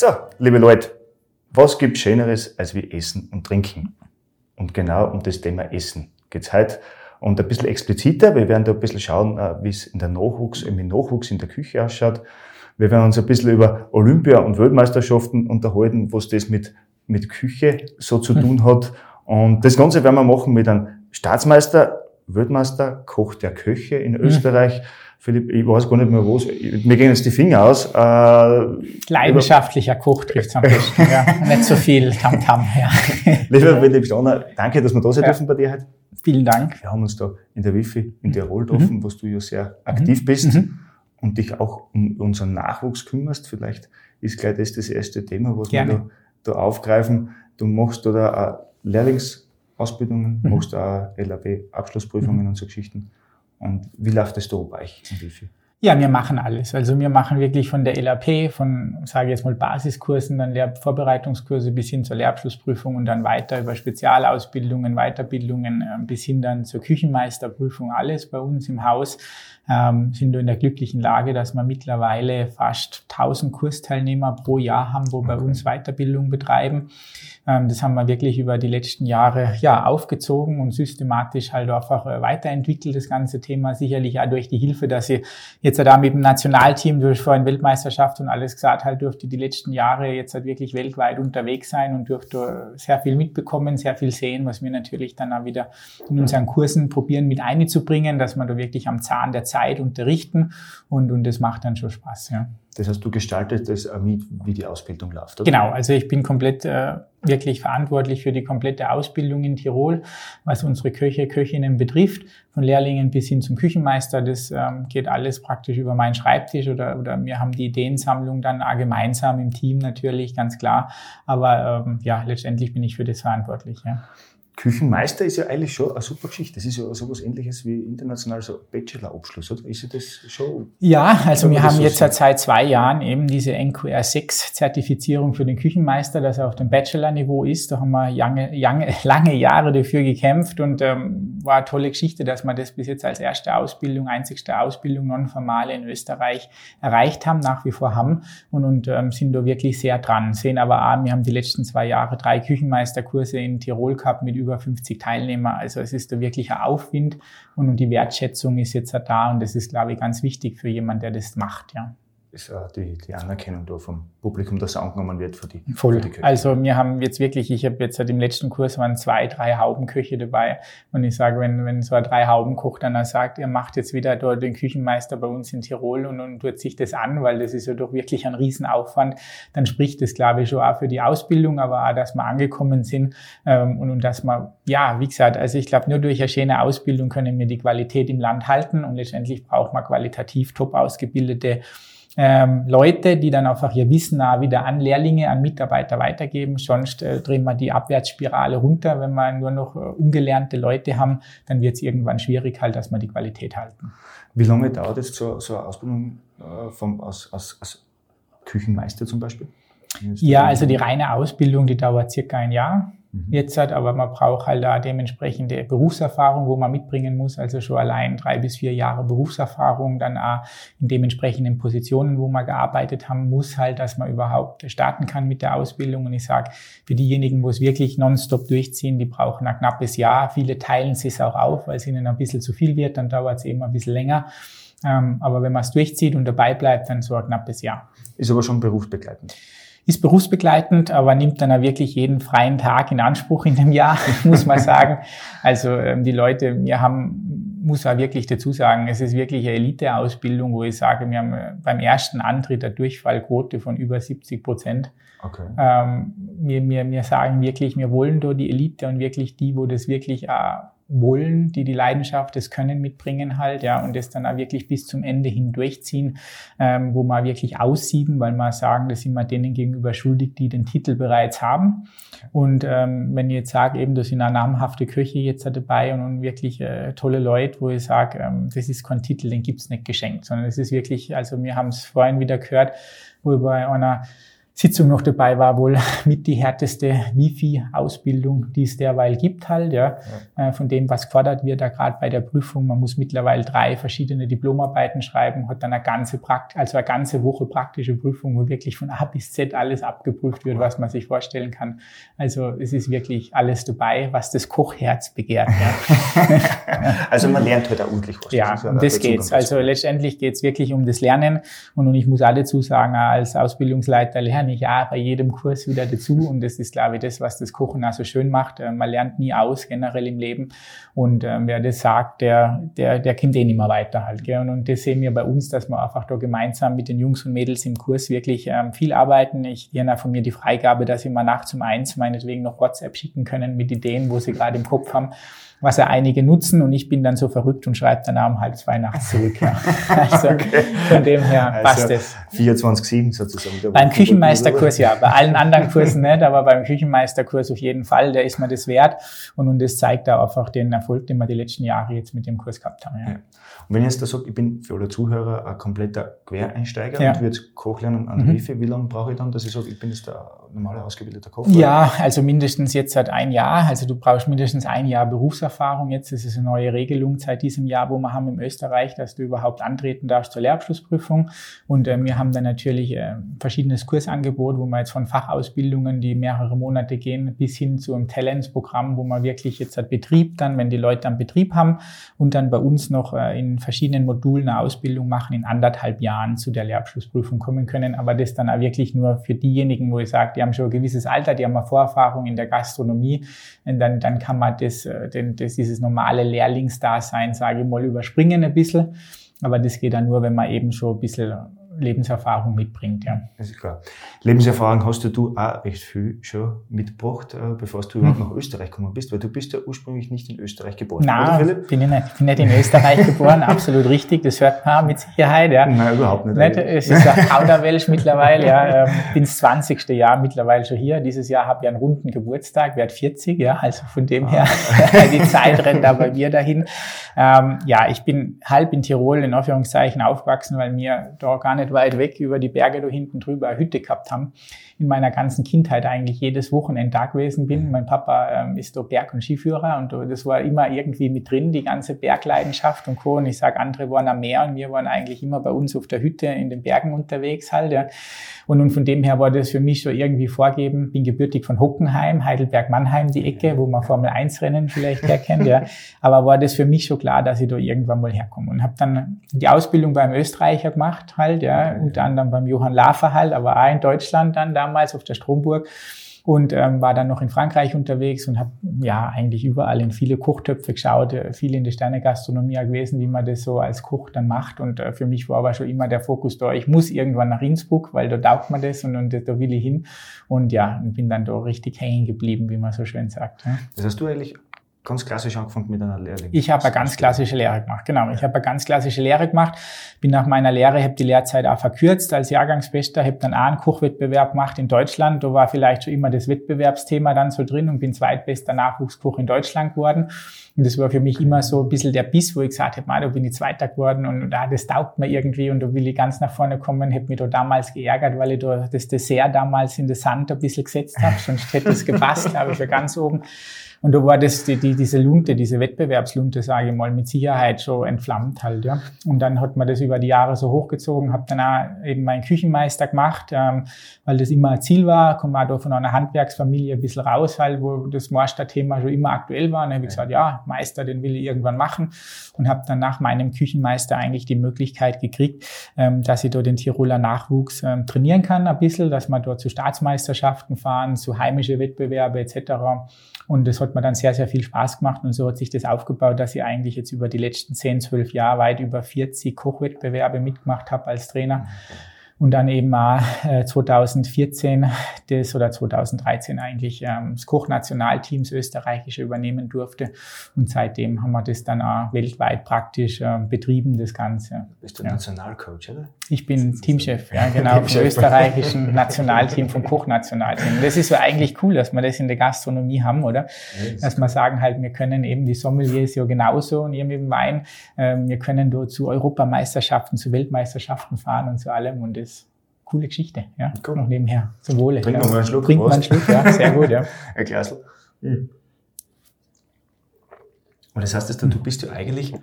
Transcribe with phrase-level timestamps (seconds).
[0.00, 0.06] So,
[0.38, 0.90] liebe Leute,
[1.50, 3.96] was gibt Schöneres als wie Essen und Trinken?
[4.54, 6.78] Und genau um das Thema Essen geht's heute.
[7.18, 10.08] Und ein bisschen expliziter, wir werden da ein bisschen schauen, äh, wie es in der
[10.08, 12.22] Nachwuchs, im Nachwuchs in der Küche ausschaut.
[12.76, 16.76] Wir werden uns ein bisschen über Olympia- und Weltmeisterschaften unterhalten, was das mit,
[17.08, 18.92] mit Küche so zu tun hat.
[19.24, 24.80] Und das Ganze werden wir machen mit einem Staatsmeister, Weltmeister, Koch der Köche in Österreich.
[25.20, 27.86] Philipp, ich weiß gar nicht mehr was, mir gehen jetzt die Finger aus.
[27.92, 31.02] Äh, Leidenschaftlicher Koch trifft's am besten.
[31.10, 31.26] ja.
[31.48, 32.64] Nicht so viel Tamtam.
[32.78, 32.88] Ja.
[33.48, 35.30] Lieber Philipp Stauner, danke, dass wir da sein Ja.
[35.30, 35.86] dürfen bei dir heute.
[36.22, 36.80] Vielen Dank.
[36.82, 40.24] Wir haben uns da in der Wifi in Tirol getroffen, was du ja sehr aktiv
[40.24, 40.78] bist Mhm.
[41.20, 43.48] und dich auch um unseren Nachwuchs kümmerst.
[43.48, 43.88] Vielleicht
[44.20, 45.92] ist gleich das das erste Thema, was Gerne.
[45.92, 45.98] wir
[46.44, 47.30] da, da aufgreifen.
[47.56, 50.50] Du machst da, da Lehrlingsausbildungen, Mhm.
[50.50, 53.10] machst auch LAB-Abschlussprüfungen und so Geschichten.
[53.58, 55.48] Und wie läuft das da bei euch in Wifi?
[55.80, 56.74] Ja, wir machen alles.
[56.74, 61.70] Also wir machen wirklich von der LAP, von, sage ich jetzt mal, Basiskursen, dann Lehrvorbereitungskurse
[61.70, 66.80] bis hin zur Lehrabschlussprüfung und dann weiter über Spezialausbildungen, Weiterbildungen äh, bis hin dann zur
[66.80, 69.18] Küchenmeisterprüfung, alles bei uns im Haus.
[69.70, 74.92] Ähm, sind wir in der glücklichen Lage, dass wir mittlerweile fast 1000 Kursteilnehmer pro Jahr
[74.92, 76.88] haben, wo bei uns Weiterbildung betreiben.
[77.48, 82.04] Ähm, das haben wir wirklich über die letzten Jahre ja aufgezogen und systematisch halt einfach
[82.04, 83.74] äh, weiterentwickelt, das ganze Thema.
[83.74, 85.22] Sicherlich auch durch die Hilfe, dass sie
[85.62, 89.72] jetzt da mit dem Nationalteam durch vorhin Weltmeisterschaft und alles gesagt halt dürfte die letzten
[89.72, 94.44] Jahre jetzt halt wirklich weltweit unterwegs sein und dürfte sehr viel mitbekommen, sehr viel sehen,
[94.44, 95.70] was wir natürlich dann auch wieder
[96.10, 100.52] in unseren Kursen probieren mit einzubringen, dass wir da wirklich am Zahn der Zeit unterrichten
[100.90, 102.48] und, und das macht dann schon Spaß, ja.
[102.76, 105.50] Das heißt, du gestaltest das auch mit, wie die Ausbildung läuft, oder?
[105.50, 110.02] Genau, also ich bin komplett äh, wirklich verantwortlich für die komplette Ausbildung in Tirol,
[110.44, 112.22] was unsere Köche, Köchinnen betrifft,
[112.54, 114.22] von Lehrlingen bis hin zum Küchenmeister.
[114.22, 118.62] Das ähm, geht alles praktisch über meinen Schreibtisch oder, oder wir haben die Ideensammlung dann
[118.62, 120.92] auch gemeinsam im Team natürlich, ganz klar.
[121.26, 123.80] Aber ähm, ja, letztendlich bin ich für das verantwortlich.
[123.84, 124.04] Ja.
[124.58, 126.56] Küchenmeister ist ja eigentlich schon eine super Geschichte.
[126.56, 129.68] Das ist ja sowas ähnliches wie international so Bachelor-Abschluss, oder?
[129.68, 130.72] Ist ja das schon?
[130.80, 132.12] Ja, also wir haben so jetzt sagen?
[132.12, 137.70] seit zwei Jahren eben diese NQR6-Zertifizierung für den Küchenmeister, dass er auf dem Bachelor-Niveau ist.
[137.70, 142.24] Da haben wir lange, lange, lange Jahre dafür gekämpft und ähm, war eine tolle Geschichte,
[142.24, 146.50] dass wir das bis jetzt als erste Ausbildung, einzigste Ausbildung nonformale in Österreich
[146.80, 150.34] erreicht haben, nach wie vor haben und, und ähm, sind da wirklich sehr dran.
[150.34, 154.34] Sehen aber auch, wir haben die letzten zwei Jahre drei Küchenmeisterkurse in Tirol gehabt mit
[154.34, 155.58] über 50 Teilnehmer.
[155.58, 157.18] Also es ist da wirklich ein Aufwind
[157.56, 160.68] und, und die Wertschätzung ist jetzt da und das ist, glaube ich, ganz wichtig für
[160.68, 161.94] jemanden, der das macht, ja.
[162.30, 165.94] Ist auch die, die Anerkennung da vom Publikum, dass er angenommen wird für die, Voll.
[165.94, 166.24] für die Köche.
[166.24, 169.56] Also wir haben jetzt wirklich, ich habe jetzt seit dem letzten Kurs waren zwei, drei
[169.56, 170.58] Haubenköche dabei
[170.92, 174.14] und ich sage, wenn, wenn so ein drei Haubenkoch dann sagt, er macht jetzt wieder
[174.16, 177.54] dort den Küchenmeister bei uns in Tirol und, und tut sich das an, weil das
[177.54, 179.18] ist ja doch wirklich ein Riesenaufwand,
[179.54, 182.84] dann spricht das, glaube ich, schon auch für die Ausbildung, aber auch, dass wir angekommen
[182.84, 183.14] sind
[183.46, 186.60] ähm, und, und dass man, ja, wie gesagt, also ich glaube, nur durch eine schöne
[186.60, 191.62] Ausbildung können wir die Qualität im Land halten und letztendlich braucht man qualitativ top ausgebildete
[192.20, 196.58] ähm, Leute, die dann einfach ihr Wissen auch wieder an Lehrlinge, an Mitarbeiter weitergeben.
[196.58, 199.00] Sonst äh, drehen wir die Abwärtsspirale runter.
[199.00, 202.90] Wenn wir nur noch äh, ungelernte Leute haben, dann wird es irgendwann schwierig halt, dass
[202.90, 203.92] wir die Qualität halten.
[204.34, 207.86] Wie lange dauert jetzt so, so eine Ausbildung äh, vom, als, als, als
[208.44, 209.46] Küchenmeister zum Beispiel?
[210.16, 212.92] Ja, also die reine Ausbildung, die dauert circa ein Jahr.
[213.12, 213.26] Mhm.
[213.30, 217.38] Jetzt halt, aber man braucht halt da dementsprechende Berufserfahrung, wo man mitbringen muss.
[217.38, 220.40] Also schon allein drei bis vier Jahre Berufserfahrung, dann auch
[220.80, 225.40] in dementsprechenden Positionen, wo man gearbeitet haben muss, halt, dass man überhaupt starten kann mit
[225.40, 226.06] der Ausbildung.
[226.06, 226.50] Und ich sage,
[226.84, 230.28] für diejenigen, wo es wirklich nonstop durchziehen, die brauchen ein knappes Jahr.
[230.28, 233.38] Viele teilen es auch auf, weil es ihnen ein bisschen zu viel wird, dann dauert
[233.38, 234.26] es eben ein bisschen länger.
[234.84, 238.30] Ähm, aber wenn man es durchzieht und dabei bleibt, dann so ein knappes Jahr Ist
[238.30, 239.34] aber schon berufsbegleitend.
[239.88, 243.96] Ist berufsbegleitend, aber nimmt dann auch wirklich jeden freien Tag in Anspruch in dem Jahr,
[244.24, 244.98] muss man sagen.
[245.42, 249.56] Also ähm, die Leute, wir haben, muss auch wirklich dazu sagen, es ist wirklich eine
[249.56, 254.42] Elite-Ausbildung, wo ich sage, wir haben äh, beim ersten Antritt eine Durchfallquote von über 70
[254.42, 254.92] Prozent.
[255.22, 255.46] Okay.
[255.58, 259.64] Ähm, wir, wir, wir sagen wirklich, wir wollen da die Elite und wirklich die, wo
[259.64, 264.24] das wirklich auch wollen, die die Leidenschaft, das Können mitbringen halt, ja, und das dann
[264.24, 266.16] auch wirklich bis zum Ende hindurchziehen,
[266.58, 270.48] ähm, wo man wirklich aussieben, weil man sagen, das sind wir denen gegenüber schuldig, die
[270.48, 271.84] den Titel bereits haben.
[272.32, 276.00] Und ähm, wenn ich jetzt sage, eben, da sind eine namhafte Köche jetzt dabei und,
[276.00, 279.68] und wirklich äh, tolle Leute, wo ich sage, ähm, das ist kein Titel, den gibt's
[279.68, 282.72] nicht geschenkt, sondern es ist wirklich, also wir haben es vorhin wieder gehört,
[283.22, 284.02] wo ich bei einer
[284.58, 289.98] Sitzung noch dabei war, wohl mit die härteste Wifi-Ausbildung, die es derweil gibt halt, ja,
[290.36, 290.48] ja.
[290.48, 292.66] Äh, von dem, was gefordert wird, da gerade bei der Prüfung.
[292.66, 297.22] Man muss mittlerweile drei verschiedene Diplomarbeiten schreiben, hat dann eine ganze Prakt also eine ganze
[297.22, 301.06] Woche praktische Prüfung, wo wirklich von A bis Z alles abgeprüft wird, was man sich
[301.06, 301.78] vorstellen kann.
[302.16, 305.50] Also es ist wirklich alles dabei, was das Kochherz begehrt.
[305.50, 306.40] Ja.
[307.10, 308.32] also man lernt heute halt ordentlich was.
[308.32, 309.32] Ja, das, um das geht's.
[309.32, 311.42] Also letztendlich geht's wirklich um das Lernen
[311.76, 315.32] und, und ich muss alle dazu sagen, als Ausbildungsleiter lernen lerne ich ja bei jedem
[315.32, 318.30] Kurs wieder dazu und das ist, glaube ich, das, was das Kochen auch so schön
[318.30, 318.60] macht.
[318.60, 320.48] Äh, man lernt nie aus, generell im Leben
[320.94, 324.24] und äh, wer das sagt, der, der, der kommt eh nicht mehr weiter halt.
[324.24, 324.40] Gell?
[324.40, 327.24] Und, und das sehen wir bei uns, dass wir einfach da gemeinsam mit den Jungs
[327.26, 329.44] und Mädels im Kurs wirklich ähm, viel arbeiten.
[329.44, 332.96] Ich die von mir die Freigabe, dass sie mal nachts um eins meinetwegen noch WhatsApp
[332.96, 335.10] schicken können mit Ideen, wo sie gerade im Kopf haben
[335.60, 338.56] was ja einige nutzen und ich bin dann so verrückt und schreibe dann um halb
[338.56, 339.40] zwei nachts zurück.
[339.40, 339.56] Ja.
[339.88, 340.64] Also okay.
[340.88, 342.16] von dem her also passt es.
[342.34, 343.72] 24-7 sozusagen.
[343.72, 348.24] Beim Küchenmeisterkurs ja, bei allen anderen Kursen nicht, aber beim Küchenmeisterkurs auf jeden Fall, der
[348.24, 348.96] ist mir das wert
[349.36, 352.26] und, und das zeigt auch einfach den Erfolg, den wir die letzten Jahre jetzt mit
[352.26, 352.98] dem Kurs gehabt haben.
[352.98, 353.08] Ja.
[353.08, 353.14] ja.
[353.14, 357.12] Und wenn ich jetzt da sage, ich bin für alle Zuhörer ein kompletter Quereinsteiger ja.
[357.12, 358.60] und würde Koch lernen an mhm.
[358.60, 361.46] wie lange brauche ich dann, dass ich sage, ich bin jetzt der normale ausgebildeter Koch?
[361.48, 363.66] Ja, also mindestens jetzt seit ein Jahr.
[363.68, 365.90] Also du brauchst mindestens ein Jahr Berufserfahrung.
[365.90, 369.14] Jetzt ist es eine neue Regelung seit diesem Jahr, wo wir haben in Österreich, dass
[369.14, 371.30] du überhaupt antreten darfst zur Lehrabschlussprüfung.
[371.66, 376.14] Und äh, wir haben dann natürlich äh, verschiedenes Kursangebot, wo wir jetzt von Fachausbildungen, die
[376.14, 380.56] mehrere Monate gehen, bis hin zu einem Talents-Programm, wo man wirklich jetzt hat Betrieb dann,
[380.58, 381.78] wenn die Leute einen Betrieb haben
[382.16, 386.36] und dann bei uns noch äh, in verschiedenen Modulen eine Ausbildung machen, in anderthalb Jahren
[386.36, 387.94] zu der Lehrabschlussprüfung kommen können.
[387.94, 390.70] Aber das dann auch wirklich nur für diejenigen, wo ich sage, die haben schon ein
[390.70, 393.26] gewisses Alter, die haben eine Vorerfahrung in der Gastronomie.
[393.64, 397.84] Und dann, dann kann man das, äh, den, das, dieses normale Lehrlingsdasein, sage ich mal,
[397.84, 398.94] überspringen ein bisschen.
[399.42, 401.34] Aber das geht dann nur, wenn man eben schon ein bisschen
[401.78, 403.04] Lebenserfahrung mitbringt.
[403.04, 403.20] Ja.
[403.36, 403.80] Das ist klar.
[404.22, 408.28] Lebenserfahrung hast du auch recht viel schon mitgebracht, äh, bevor du überhaupt hm.
[408.28, 411.04] nach Österreich gekommen bist, weil du bist ja ursprünglich nicht in Österreich geboren.
[411.06, 412.02] Nein, bin ich nicht.
[412.06, 414.22] Ich bin nicht in Österreich geboren, absolut richtig.
[414.22, 415.52] Das hört man mit Sicherheit.
[415.52, 415.66] Ja.
[415.66, 416.36] Nein, überhaupt nicht.
[416.36, 418.46] nicht es ist ein Kauderwelsch mittlerweile.
[418.46, 418.84] Ja.
[419.14, 419.88] Bin das 20.
[419.90, 421.00] Jahr mittlerweile schon hier.
[421.00, 423.38] Dieses Jahr habe ich einen runden Geburtstag, werde 40.
[423.38, 423.58] Ja.
[423.60, 425.06] Also von dem her, ah.
[425.12, 426.66] die Zeit rennt da bei mir dahin.
[427.16, 431.67] Ähm, ja, ich bin halb in Tirol in Anführungszeichen aufgewachsen, weil mir da gar nicht
[431.72, 434.32] weit weg über die Berge da hinten drüber eine Hütte gehabt haben.
[434.78, 437.66] In meiner ganzen Kindheit eigentlich jedes Wochenende da gewesen bin.
[437.66, 437.70] Mhm.
[437.70, 441.52] Mein Papa ähm, ist da Berg- und Skiführer und das war immer irgendwie mit drin,
[441.52, 443.16] die ganze Bergleidenschaft und Co.
[443.16, 445.86] Und ich sage, andere waren am Meer und wir waren eigentlich immer bei uns auf
[445.86, 447.72] der Hütte in den Bergen unterwegs halt.
[447.72, 447.86] Ja.
[448.46, 450.90] Und, und von dem her war das für mich schon irgendwie vorgeben.
[450.92, 455.46] Bin gebürtig von Hockenheim, Heidelberg-Mannheim, die Ecke, wo man Formel-1-Rennen vielleicht herkennt.
[455.46, 455.64] ja.
[456.00, 458.50] Aber war das für mich schon klar, dass ich da irgendwann mal herkomme.
[458.50, 463.12] Und habe dann die Ausbildung beim Österreicher gemacht halt, ja, unter anderem beim Johann Lafer
[463.12, 465.68] halt, aber auch in Deutschland dann damals auf der Stromburg
[466.28, 468.50] und ähm, war dann noch in Frankreich unterwegs und habe
[468.82, 473.24] ja eigentlich überall in viele Kochtöpfe geschaut, äh, viel in der Sternegastronomie gewesen, wie man
[473.24, 474.60] das so als Koch dann macht.
[474.60, 477.40] Und äh, für mich war aber schon immer der Fokus da, ich muss irgendwann nach
[477.40, 479.86] Innsbruck, weil da taugt man das und, und da will ich hin.
[480.28, 483.46] Und ja, bin dann da richtig hängen geblieben, wie man so schön sagt.
[483.46, 483.58] Ja.
[483.76, 484.34] Das hast du eigentlich
[484.88, 486.30] ganz klassisch angefangen mit einer Lehrling.
[486.32, 488.10] Ich habe eine ganz klassische Lehre gemacht, genau.
[488.10, 489.58] Ich habe eine ganz klassische Lehre gemacht,
[490.00, 493.58] bin nach meiner Lehre, habe die Lehrzeit auch verkürzt als Jahrgangsbester, habe dann auch einen
[493.58, 495.22] Kochwettbewerb gemacht in Deutschland.
[495.22, 499.26] Da war vielleicht schon immer das Wettbewerbsthema dann so drin und bin zweitbester Nachwuchskoch in
[499.26, 500.10] Deutschland geworden.
[500.58, 502.86] Und das war für mich immer so ein bisschen der Biss, wo ich gesagt habe,
[502.88, 505.94] da bin ich Zweiter geworden und da, das taugt mir irgendwie und da will ich
[505.94, 506.90] ganz nach vorne kommen.
[506.90, 510.38] Hätte mich da damals geärgert, weil ich da das Dessert damals in der Sand ein
[510.40, 513.22] bisschen gesetzt habe, sonst hätte es gepasst, glaube ich, für ganz oben.
[513.80, 517.60] Und da war das, die, die, diese Lunte, diese Wettbewerbslunte, sage ich mal, mit Sicherheit
[517.60, 518.80] schon entflammt halt, ja.
[519.06, 522.22] Und dann hat man das über die Jahre so hochgezogen, habe dann auch eben meinen
[522.22, 523.66] Küchenmeister gemacht, ähm,
[524.04, 527.38] weil das immer ein Ziel war, komme auch da von einer Handwerksfamilie ein bisschen raus
[527.38, 529.62] halt, wo das Marstadt-Thema schon immer aktuell war.
[529.62, 531.90] Und dann habe ich gesagt, ja, Meister, den will ich irgendwann machen.
[532.32, 535.44] Und habe dann nach meinem Küchenmeister eigentlich die Möglichkeit gekriegt,
[535.76, 539.40] ähm, dass ich da den Tiroler Nachwuchs ähm, trainieren kann ein bisschen, dass wir dort
[539.40, 542.52] zu Staatsmeisterschaften fahren, zu heimische Wettbewerbe etc.
[543.28, 545.04] Und das hat mir dann sehr, sehr viel Spaß gemacht.
[545.04, 548.12] Und so hat sich das aufgebaut, dass ich eigentlich jetzt über die letzten 10, 12
[548.12, 551.46] Jahre weit über 40 Kochwettbewerbe mitgemacht habe als Trainer.
[552.18, 554.66] Und dann eben mal äh, 2014
[555.08, 559.92] das oder 2013 eigentlich ähm, das Kochnationalteam das österreichische übernehmen durfte
[560.36, 564.46] und seitdem haben wir das dann auch weltweit praktisch äh, betrieben, das Ganze.
[564.60, 564.90] Bist du ja.
[564.90, 565.88] Nationalcoach, oder?
[566.10, 570.60] Ich bin Teamchef, ja genau, vom österreichischen Nationalteam, vom Kochnationalteam.
[570.62, 573.26] Das ist so eigentlich cool, dass wir das in der Gastronomie haben, oder?
[573.80, 577.10] Dass wir sagen halt, wir können eben die Sommeliers ja genauso und ihr mit dem
[577.10, 577.46] Wein,
[577.76, 582.07] äh, wir können dort zu Europameisterschaften, zu Weltmeisterschaften fahren und zu allem und das
[582.68, 583.52] coole Geschichte, ja.
[583.66, 583.76] Cool.
[583.76, 584.34] Noch nebenher.
[584.42, 584.82] Zum Wohle.
[584.82, 585.44] Trinken wir mal einen Schluck.
[585.46, 586.32] Trinken wir einen Schluck, ja.
[586.32, 586.84] Sehr gut, ja.
[587.14, 587.64] Ein Glasl.
[588.02, 588.28] Mhm.
[590.74, 592.14] Und das heißt, dass du bist ja eigentlich,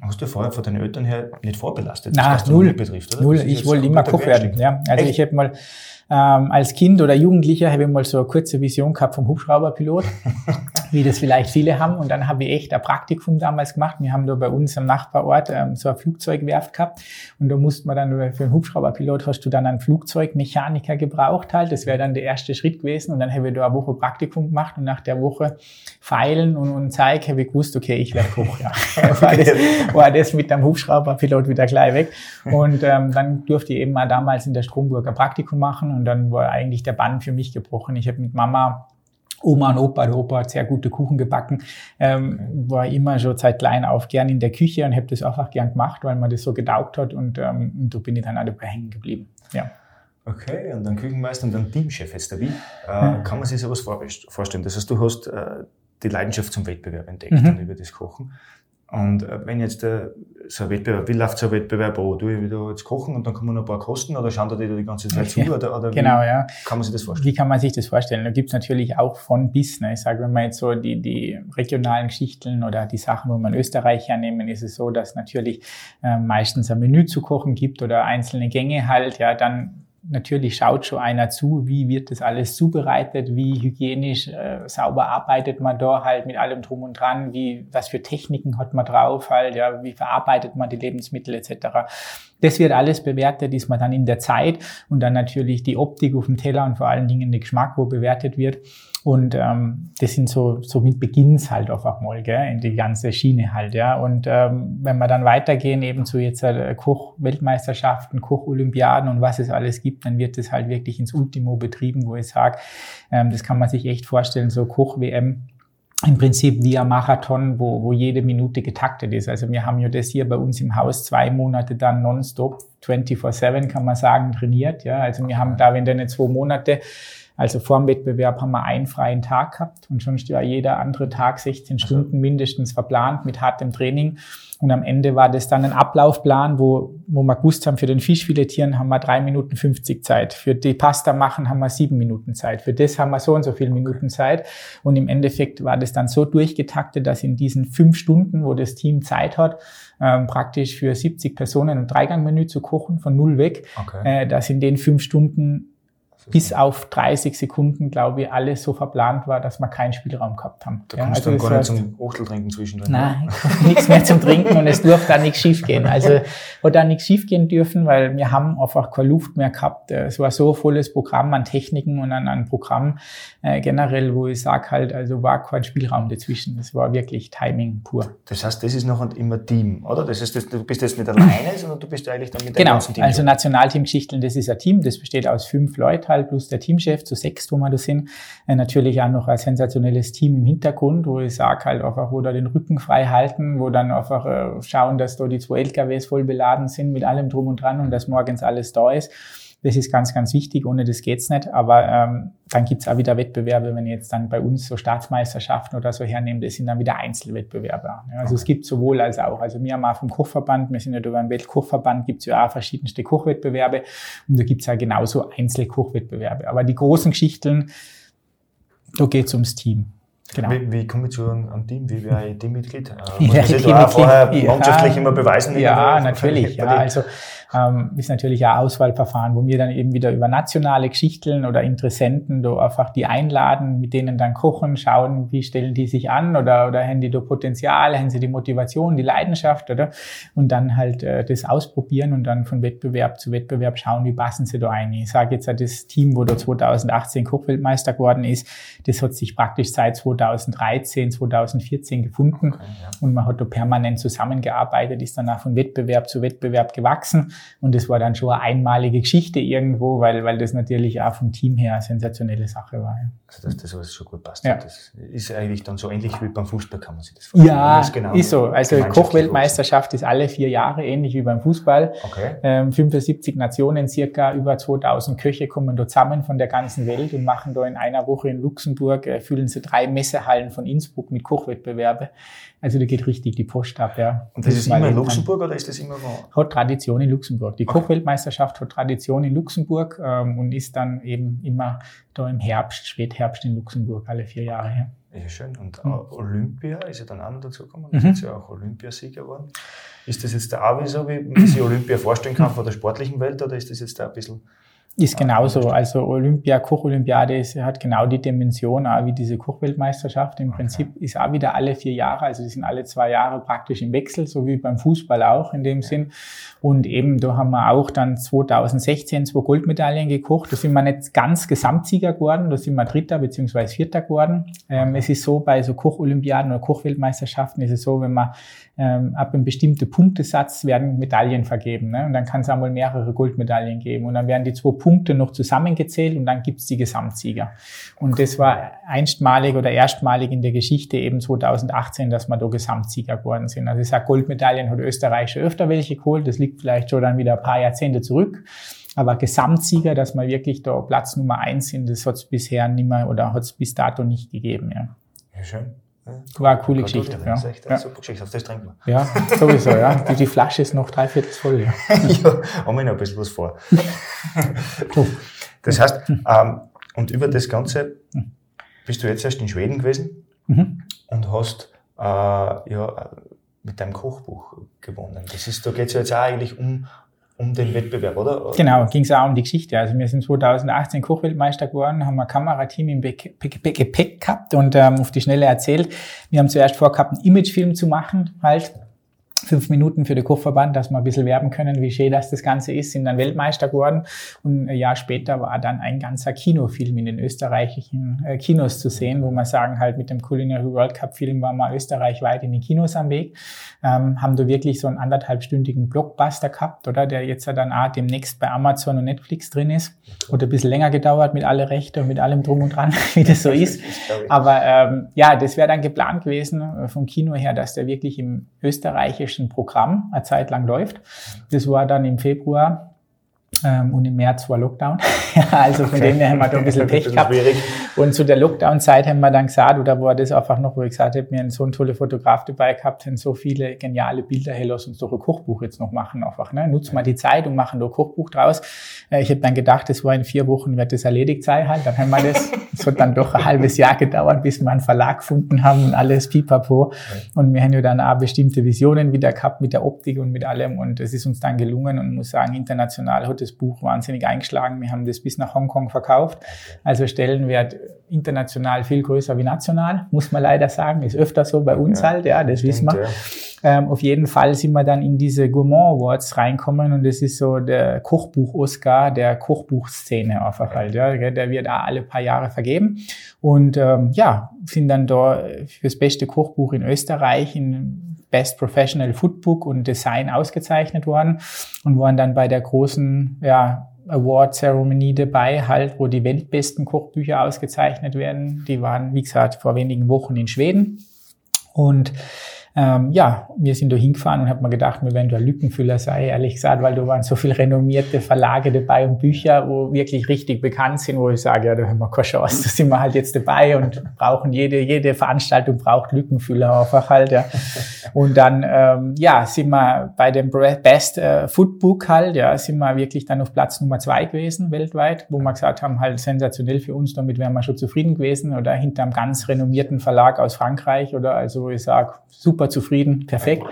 [0.00, 3.24] hast du vorher von deinen Eltern her nicht vorbelastet, was null, betrifft, oder?
[3.24, 4.80] Null, ich wollte immer Koch werden, ja.
[4.88, 5.10] Also Echt?
[5.10, 5.52] ich habe mal
[6.10, 10.04] ähm, als Kind oder Jugendlicher habe ich mal so eine kurze Vision gehabt vom Hubschrauberpilot,
[10.90, 11.96] wie das vielleicht viele haben.
[11.96, 13.96] Und dann habe ich echt ein Praktikum damals gemacht.
[14.00, 17.00] Wir haben da bei uns am Nachbarort ähm, so eine Flugzeugwerft gehabt.
[17.38, 21.72] Und da musste man dann, für einen Hubschrauberpilot hast du dann einen Flugzeugmechaniker gebraucht halt.
[21.72, 23.12] Das wäre dann der erste Schritt gewesen.
[23.12, 24.78] Und dann habe ich da eine Woche Praktikum gemacht.
[24.78, 25.58] Und nach der Woche
[26.00, 28.58] feilen und, und Zeig habe ich gewusst, okay, ich werde Koch.
[28.60, 28.72] Ja.
[29.02, 29.20] das,
[29.92, 32.12] war das mit dem Hubschrauberpilot wieder gleich weg.
[32.44, 36.30] Und ähm, dann durfte ich eben mal damals in der Stromburger Praktikum machen und dann
[36.30, 37.96] war eigentlich der Bann für mich gebrochen.
[37.96, 38.88] Ich habe mit Mama
[39.40, 41.62] Oma und Opa, der Opa hat sehr gute Kuchen gebacken,
[42.00, 45.50] ähm, war immer schon seit klein auf gern in der Küche und habe das einfach
[45.50, 48.36] gern gemacht, weil man das so gedaugt hat und, ähm, und da bin ich dann
[48.36, 49.28] auch dabei hängen geblieben.
[49.52, 49.70] Ja.
[50.24, 52.50] Okay, und dann Küchenmeister und dann Teamchef jetzt Wie äh,
[52.86, 54.62] kann man sich sowas vorstellen?
[54.62, 55.64] Das heißt, du hast äh,
[56.02, 57.44] die Leidenschaft zum Wettbewerb entdeckt mhm.
[57.44, 58.32] dann über das Kochen.
[58.90, 60.08] Und äh, wenn jetzt äh,
[60.48, 62.18] so ein Wettbewerb, wie läuft so ein Wettbewerb an?
[62.18, 64.56] Du ich da jetzt kochen und dann kommen noch ein paar Kosten oder schauen da
[64.56, 65.40] die die ganze Zeit zu?
[65.40, 66.46] Oder, oder genau, wie ja.
[66.64, 67.26] kann man sich das vorstellen?
[67.26, 68.24] Wie kann man sich das vorstellen?
[68.24, 69.80] Da gibt's natürlich auch von bis.
[69.80, 69.92] Ne?
[69.92, 73.52] Ich sage, wenn man jetzt so die, die regionalen Geschichten oder die Sachen, wo man
[73.54, 75.62] Österreich hernehmen, ist es so, dass natürlich
[76.02, 80.86] äh, meistens ein Menü zu kochen gibt oder einzelne Gänge halt, ja, dann natürlich schaut
[80.86, 86.04] schon einer zu, wie wird das alles zubereitet, wie hygienisch äh, sauber arbeitet man da
[86.04, 89.82] halt mit allem drum und dran, wie was für Techniken hat man drauf halt, ja,
[89.82, 91.68] wie verarbeitet man die Lebensmittel etc.
[92.40, 96.14] Das wird alles bewertet, ist man dann in der Zeit und dann natürlich die Optik
[96.14, 98.58] auf dem Teller und vor allen Dingen der Geschmack, wo bewertet wird.
[99.08, 103.10] Und ähm, das sind so, so mit Beginns halt einfach mal, gell, in die ganze
[103.10, 103.98] Schiene halt, ja.
[103.98, 109.48] Und ähm, wenn wir dann weitergehen, eben zu jetzt äh, Koch-Weltmeisterschaften, Koch-Olympiaden und was es
[109.48, 112.58] alles gibt, dann wird das halt wirklich ins Ultimo betrieben, wo ich sage,
[113.10, 115.44] ähm, das kann man sich echt vorstellen, so Koch-WM
[116.06, 119.26] im Prinzip wie ein Marathon, wo, wo jede Minute getaktet ist.
[119.26, 123.68] Also wir haben ja das hier bei uns im Haus zwei Monate dann nonstop, 24-7
[123.68, 124.84] kann man sagen, trainiert.
[124.84, 126.80] Ja, also wir haben da, wenn dann zwei Monate
[127.38, 131.08] also vor dem Wettbewerb haben wir einen freien Tag gehabt und schon war jeder andere
[131.08, 134.18] Tag 16 also Stunden mindestens verplant mit hartem Training.
[134.58, 138.00] Und am Ende war das dann ein Ablaufplan, wo, wo wir gewusst haben, für den
[138.00, 140.34] Fischfiletieren haben wir drei Minuten 50 Zeit.
[140.34, 142.62] Für die Pasta machen haben wir sieben Minuten Zeit.
[142.62, 144.48] Für das haben wir so und so viele Minuten Zeit.
[144.82, 148.74] Und im Endeffekt war das dann so durchgetaktet, dass in diesen fünf Stunden, wo das
[148.74, 149.60] Team Zeit hat,
[150.00, 154.22] ähm, praktisch für 70 Personen ein Dreigangmenü zu kochen, von null weg, okay.
[154.22, 155.77] äh, dass in den fünf Stunden
[156.30, 160.66] bis auf 30 Sekunden, glaube ich, alles so verplant war, dass wir keinen Spielraum gehabt
[160.66, 160.84] haben.
[160.88, 162.92] Da ja, kommst also du dann gar nicht zum Ochteltrinken zwischendrin.
[162.92, 163.28] Nein,
[163.66, 165.86] nichts mehr zum Trinken und es durfte da nichts schiefgehen.
[165.86, 166.20] Also
[166.62, 169.90] hat da nichts schiefgehen dürfen, weil wir haben einfach keine Luft mehr gehabt.
[169.90, 172.98] Es war so ein volles Programm an Techniken und an, an Programm
[173.42, 176.58] äh, generell, wo ich sage halt, also war kein Spielraum dazwischen.
[176.58, 178.06] Es war wirklich Timing pur.
[178.26, 180.04] Das heißt, das ist noch immer Team, oder?
[180.04, 182.72] Das heißt, du bist jetzt nicht alleine, sondern du bist eigentlich dann mit dem genau.
[182.72, 183.02] ganzen Team.
[183.02, 186.48] Genau, also Nationalteam Geschichten, das ist ein Team, das besteht aus fünf Leuten halt, plus
[186.48, 188.08] der Teamchef, zu sechs, wo wir da sind.
[188.46, 192.20] Äh, natürlich auch noch ein sensationelles Team im Hintergrund, wo ich sage halt einfach, wo
[192.20, 196.06] da den Rücken frei halten, wo dann einfach äh, schauen, dass da die zwei LKWs
[196.06, 199.10] voll beladen sind mit allem drum und dran und dass morgens alles da ist.
[199.62, 200.66] Das ist ganz, ganz wichtig.
[200.66, 201.52] Ohne das geht's nicht.
[201.52, 205.76] Aber ähm, dann gibt's auch wieder Wettbewerbe, wenn ich jetzt dann bei uns so Staatsmeisterschaften
[205.76, 207.88] oder so hernehme, das sind dann wieder Einzelwettbewerbe.
[207.88, 209.40] Ja, also es gibt sowohl als auch.
[209.40, 212.52] Also wir haben auch vom Kochverband, wir sind ja über den Weltkochverband, gibt's ja auch
[212.52, 213.82] verschiedenste Kochwettbewerbe
[214.28, 216.48] und da gibt's ja genauso Einzelkochwettbewerbe.
[216.48, 217.70] Aber die großen Geschichten,
[218.96, 219.92] da geht's ums Team.
[220.34, 220.50] Genau.
[220.50, 221.88] Wie, wie komme ich zu einem Team?
[221.88, 222.90] Wie wäre ich Teammitglied?
[222.90, 225.58] Äh, muss ja, sich da vorher ja, mannschaftlich immer beweisen?
[225.58, 226.56] Ja, natürlich.
[226.56, 227.02] Ja, also
[227.54, 232.42] ähm, ist natürlich ein Auswahlverfahren, wo wir dann eben wieder über nationale Geschichten oder Interessenten
[232.42, 236.68] da einfach die einladen, mit denen dann kochen, schauen, wie stellen die sich an oder,
[236.68, 239.90] oder haben die da Potenzial, haben sie die Motivation, die Leidenschaft, oder?
[240.34, 244.44] Und dann halt äh, das ausprobieren und dann von Wettbewerb zu Wettbewerb schauen, wie passen
[244.44, 244.92] sie da ein.
[244.92, 248.46] Ich sage jetzt, das Team, wo da 2018 Kochweltmeister geworden ist,
[248.86, 252.90] das hat sich praktisch seit 2013, 2014 gefunden okay, ja.
[253.00, 257.74] und man hat da permanent zusammengearbeitet, ist dann auch von Wettbewerb zu Wettbewerb gewachsen Und
[257.74, 261.56] das war dann schon eine einmalige Geschichte irgendwo, weil, weil das natürlich auch vom Team
[261.56, 262.96] her eine sensationelle Sache war.
[262.96, 263.10] Ja.
[263.26, 264.44] Also dass das alles schon gut passt.
[264.44, 264.54] Ja.
[264.54, 267.56] Das ist eigentlich dann so ähnlich wie beim Fußball, kann man sich das vorstellen.
[267.56, 268.46] Ja, Das genau ist so.
[268.46, 271.92] Also Kochweltmeisterschaft ist alle vier Jahre, ähnlich wie beim Fußball.
[272.04, 272.36] Okay.
[272.42, 277.24] Ähm, 75 Nationen, circa über 2000 Köche kommen da zusammen von der ganzen Welt und
[277.24, 281.22] machen da in einer Woche in Luxemburg, äh, füllen sie drei Messehallen von Innsbruck mit
[281.22, 282.10] Kochwettbewerbe.
[282.60, 284.30] Also da geht richtig die Post ab, ja.
[284.34, 284.96] Und das Muss ist immer in.
[284.96, 286.40] Luxemburg oder ist das immer wo?
[286.42, 287.56] Hat Tradition in Luxemburg.
[287.56, 287.80] Die Okay.
[287.80, 291.78] Kochweltmeisterschaft hat Tradition in Luxemburg ähm, und ist dann eben immer
[292.14, 294.68] da im Herbst, Spätherbst in Luxemburg, alle vier Jahre.
[294.70, 294.90] Ja.
[295.20, 295.56] Ja, schön.
[295.56, 295.90] Und Mhm.
[295.90, 297.88] äh, Olympia ist ja dann auch noch dazugekommen.
[297.92, 297.98] Mhm.
[298.00, 298.06] Mhm.
[298.10, 299.48] ist ja auch Olympiasieger geworden.
[300.06, 302.72] Ist das jetzt da auch wie so, wie man sich Olympia vorstellen kann von der
[302.72, 304.42] sportlichen Welt oder ist das jetzt da ein bisschen
[305.00, 305.68] Ist Ah, genauso.
[305.70, 310.40] Also Olympia, Kocholympiade hat genau die Dimension auch wie diese Kochweltmeisterschaft.
[310.40, 310.56] Im Okay.
[310.56, 313.92] Prinzip ist auch wieder alle vier Jahre, also die sind alle zwei Jahre praktisch im
[313.92, 316.10] Wechsel, so wie beim Fußball auch in dem Sinn.
[316.60, 320.52] Und eben, da haben wir auch dann 2016 zwei Goldmedaillen gekocht.
[320.52, 324.46] Da sind wir nicht ganz Gesamtsieger geworden, da sind wir Dritter beziehungsweise Vierter geworden.
[324.68, 328.30] Ähm, es ist so, bei so Kocholympiaden oder Kochweltmeisterschaften ist es so, wenn man
[328.80, 331.90] ähm, ab einem bestimmten Punktesatz werden Medaillen vergeben.
[331.90, 332.06] Ne?
[332.06, 334.06] Und dann kann es einmal mehrere Goldmedaillen geben.
[334.06, 337.50] Und dann werden die zwei Punkte noch zusammengezählt und dann gibt's die Gesamtsieger.
[337.96, 343.16] Und das war einstmalig oder erstmalig in der Geschichte eben 2018, dass wir da Gesamtsieger
[343.16, 343.66] geworden sind.
[343.66, 346.28] Also ich sage, Goldmedaillen hat Österreich schon öfter welche geholt.
[346.28, 348.44] Das liegt vielleicht schon dann wieder ein paar Jahrzehnte zurück.
[348.94, 353.08] Aber Gesamtsieger, dass wir wirklich da Platz Nummer eins sind, das hat's bisher nicht mehr
[353.08, 354.70] oder hat's bis dato nicht gegeben.
[354.72, 354.96] Ja.
[355.36, 355.66] ja, schön?
[356.08, 356.40] Ja.
[356.40, 357.18] War eine coole Geschichte.
[357.24, 357.50] Das ist Ja.
[357.50, 357.80] echt eine Ja.
[357.80, 358.24] super Geschichte.
[358.24, 358.92] Auf das trinken wir.
[358.92, 359.06] Ja,
[359.38, 359.94] sowieso, ja.
[359.96, 361.72] Die, die Flasche ist noch dreiviertel voll, ja.
[361.94, 363.58] ja, haben wir noch ein bisschen was vor.
[365.62, 366.60] das heißt, ähm,
[366.96, 367.96] und über das Ganze
[368.86, 370.82] bist du jetzt erst in Schweden gewesen Mhm.
[371.08, 373.10] und hast äh, ja,
[373.62, 375.26] mit deinem Kochbuch gewonnen.
[375.30, 376.86] Das ist, da geht es ja jetzt auch eigentlich um,
[377.38, 378.52] um den Wettbewerb, oder?
[378.56, 379.78] Genau, ging es auch um die Geschichte.
[379.78, 385.12] Also wir sind 2018 Kochweltmeister geworden, haben ein Kamerateam im Gepäck gehabt und ähm, auf
[385.12, 385.88] die Schnelle erzählt.
[386.30, 388.72] Wir haben zuerst vorgehabt, einen Imagefilm zu machen, halt
[389.48, 392.42] fünf Minuten für den Kochverband, dass wir ein bisschen werben können, wie schön das das
[392.42, 394.04] Ganze ist, sind dann Weltmeister geworden.
[394.42, 398.90] Und ein Jahr später war dann ein ganzer Kinofilm in den österreichischen äh, Kinos zu
[398.90, 402.52] sehen, wo man sagen halt mit dem Culinary World Cup Film waren wir österreichweit in
[402.52, 403.36] den Kinos am Weg,
[403.82, 407.90] ähm, haben da wirklich so einen anderthalbstündigen Blockbuster gehabt, oder, der jetzt ja dann auch
[407.90, 409.98] demnächst bei Amazon und Netflix drin ist,
[410.30, 413.24] oder ein bisschen länger gedauert mit alle Rechte und mit allem drum und dran, wie
[413.24, 413.80] das so ist.
[414.28, 418.18] Aber ähm, ja, das wäre dann geplant gewesen äh, vom Kino her, dass der wirklich
[418.18, 421.00] im österreichischen Programm eine Zeit lang läuft.
[421.50, 422.94] Das war dann im Februar
[423.64, 424.98] und im März war Lockdown.
[425.50, 427.32] also von dem her haben wir da ein bisschen Pech gehabt.
[427.32, 427.56] schwierig.
[427.96, 430.90] Und zu der Lockdown-Zeit haben wir dann gesagt, oder war das einfach noch, wo ich
[430.90, 434.52] gesagt habe, wir haben so einen tollen Fotograf dabei gehabt, haben so viele geniale Bilder,
[434.52, 436.68] hey, lass uns doch ein Kochbuch jetzt noch machen, einfach, ne?
[436.68, 438.60] Nutzen wir die Zeit und machen da ein Kochbuch draus.
[439.10, 441.84] Äh, Ich habe dann gedacht, das war in vier Wochen, wird das erledigt sein halt.
[441.84, 444.80] Dann haben wir das, es hat dann doch ein halbes Jahr gedauert, bis wir einen
[444.80, 446.92] Verlag gefunden haben und alles pipapo.
[447.34, 450.44] Und wir haben ja dann auch bestimmte Visionen wieder gehabt mit der Optik und mit
[450.44, 450.78] allem.
[450.78, 454.80] Und es ist uns dann gelungen und muss sagen, international hat das Buch wahnsinnig eingeschlagen.
[454.80, 456.38] Wir haben das bis nach Hongkong verkauft.
[456.84, 457.76] Also Stellenwert
[458.10, 461.02] international viel größer wie national, muss man leider sagen.
[461.02, 463.08] Ist öfter so bei uns Ja, halt, ja, das wissen Stimmt, wir.
[463.08, 463.78] ja.
[463.78, 467.38] Ähm, auf jeden Fall sind wir dann in diese Gourmand Awards reinkommen und das ist
[467.38, 470.94] so der Kochbuch-Oscar der Kochbuchszene einfach halt.
[470.94, 471.16] Ja.
[471.16, 472.98] Der wird auch alle paar Jahre vergeben.
[473.40, 479.64] Und ähm, ja, sind dann da fürs beste Kochbuch in Österreich in Best Professional Foodbook
[479.66, 481.40] und Design ausgezeichnet worden
[481.84, 487.42] und waren dann bei der großen ja, Award Ceremony dabei, halt, wo die weltbesten Kochbücher
[487.42, 488.64] ausgezeichnet werden.
[488.66, 491.04] Die waren, wie gesagt, vor wenigen Wochen in Schweden.
[491.72, 492.12] Und
[492.78, 496.22] ähm, ja, wir sind da hingefahren und haben mir gedacht, wir werden da Lückenfüller sein,
[496.22, 500.60] ehrlich gesagt, weil da waren so viele renommierte Verlage dabei und Bücher, wo wirklich richtig
[500.60, 503.16] bekannt sind, wo ich sage, ja, da haben wir keine Chance, da sind wir halt
[503.16, 507.46] jetzt dabei und brauchen jede, jede Veranstaltung braucht Lückenfüller einfach halt, ja.
[508.14, 512.96] Und dann, ähm, ja, sind wir bei dem Best äh, Foodbook halt, ja, sind wir
[512.96, 516.94] wirklich dann auf Platz Nummer zwei gewesen weltweit, wo wir gesagt haben, halt sensationell für
[516.94, 521.16] uns, damit wären wir schon zufrieden gewesen oder hinter einem ganz renommierten Verlag aus Frankreich
[521.16, 523.64] oder also, ich sage, super zufrieden, perfekt.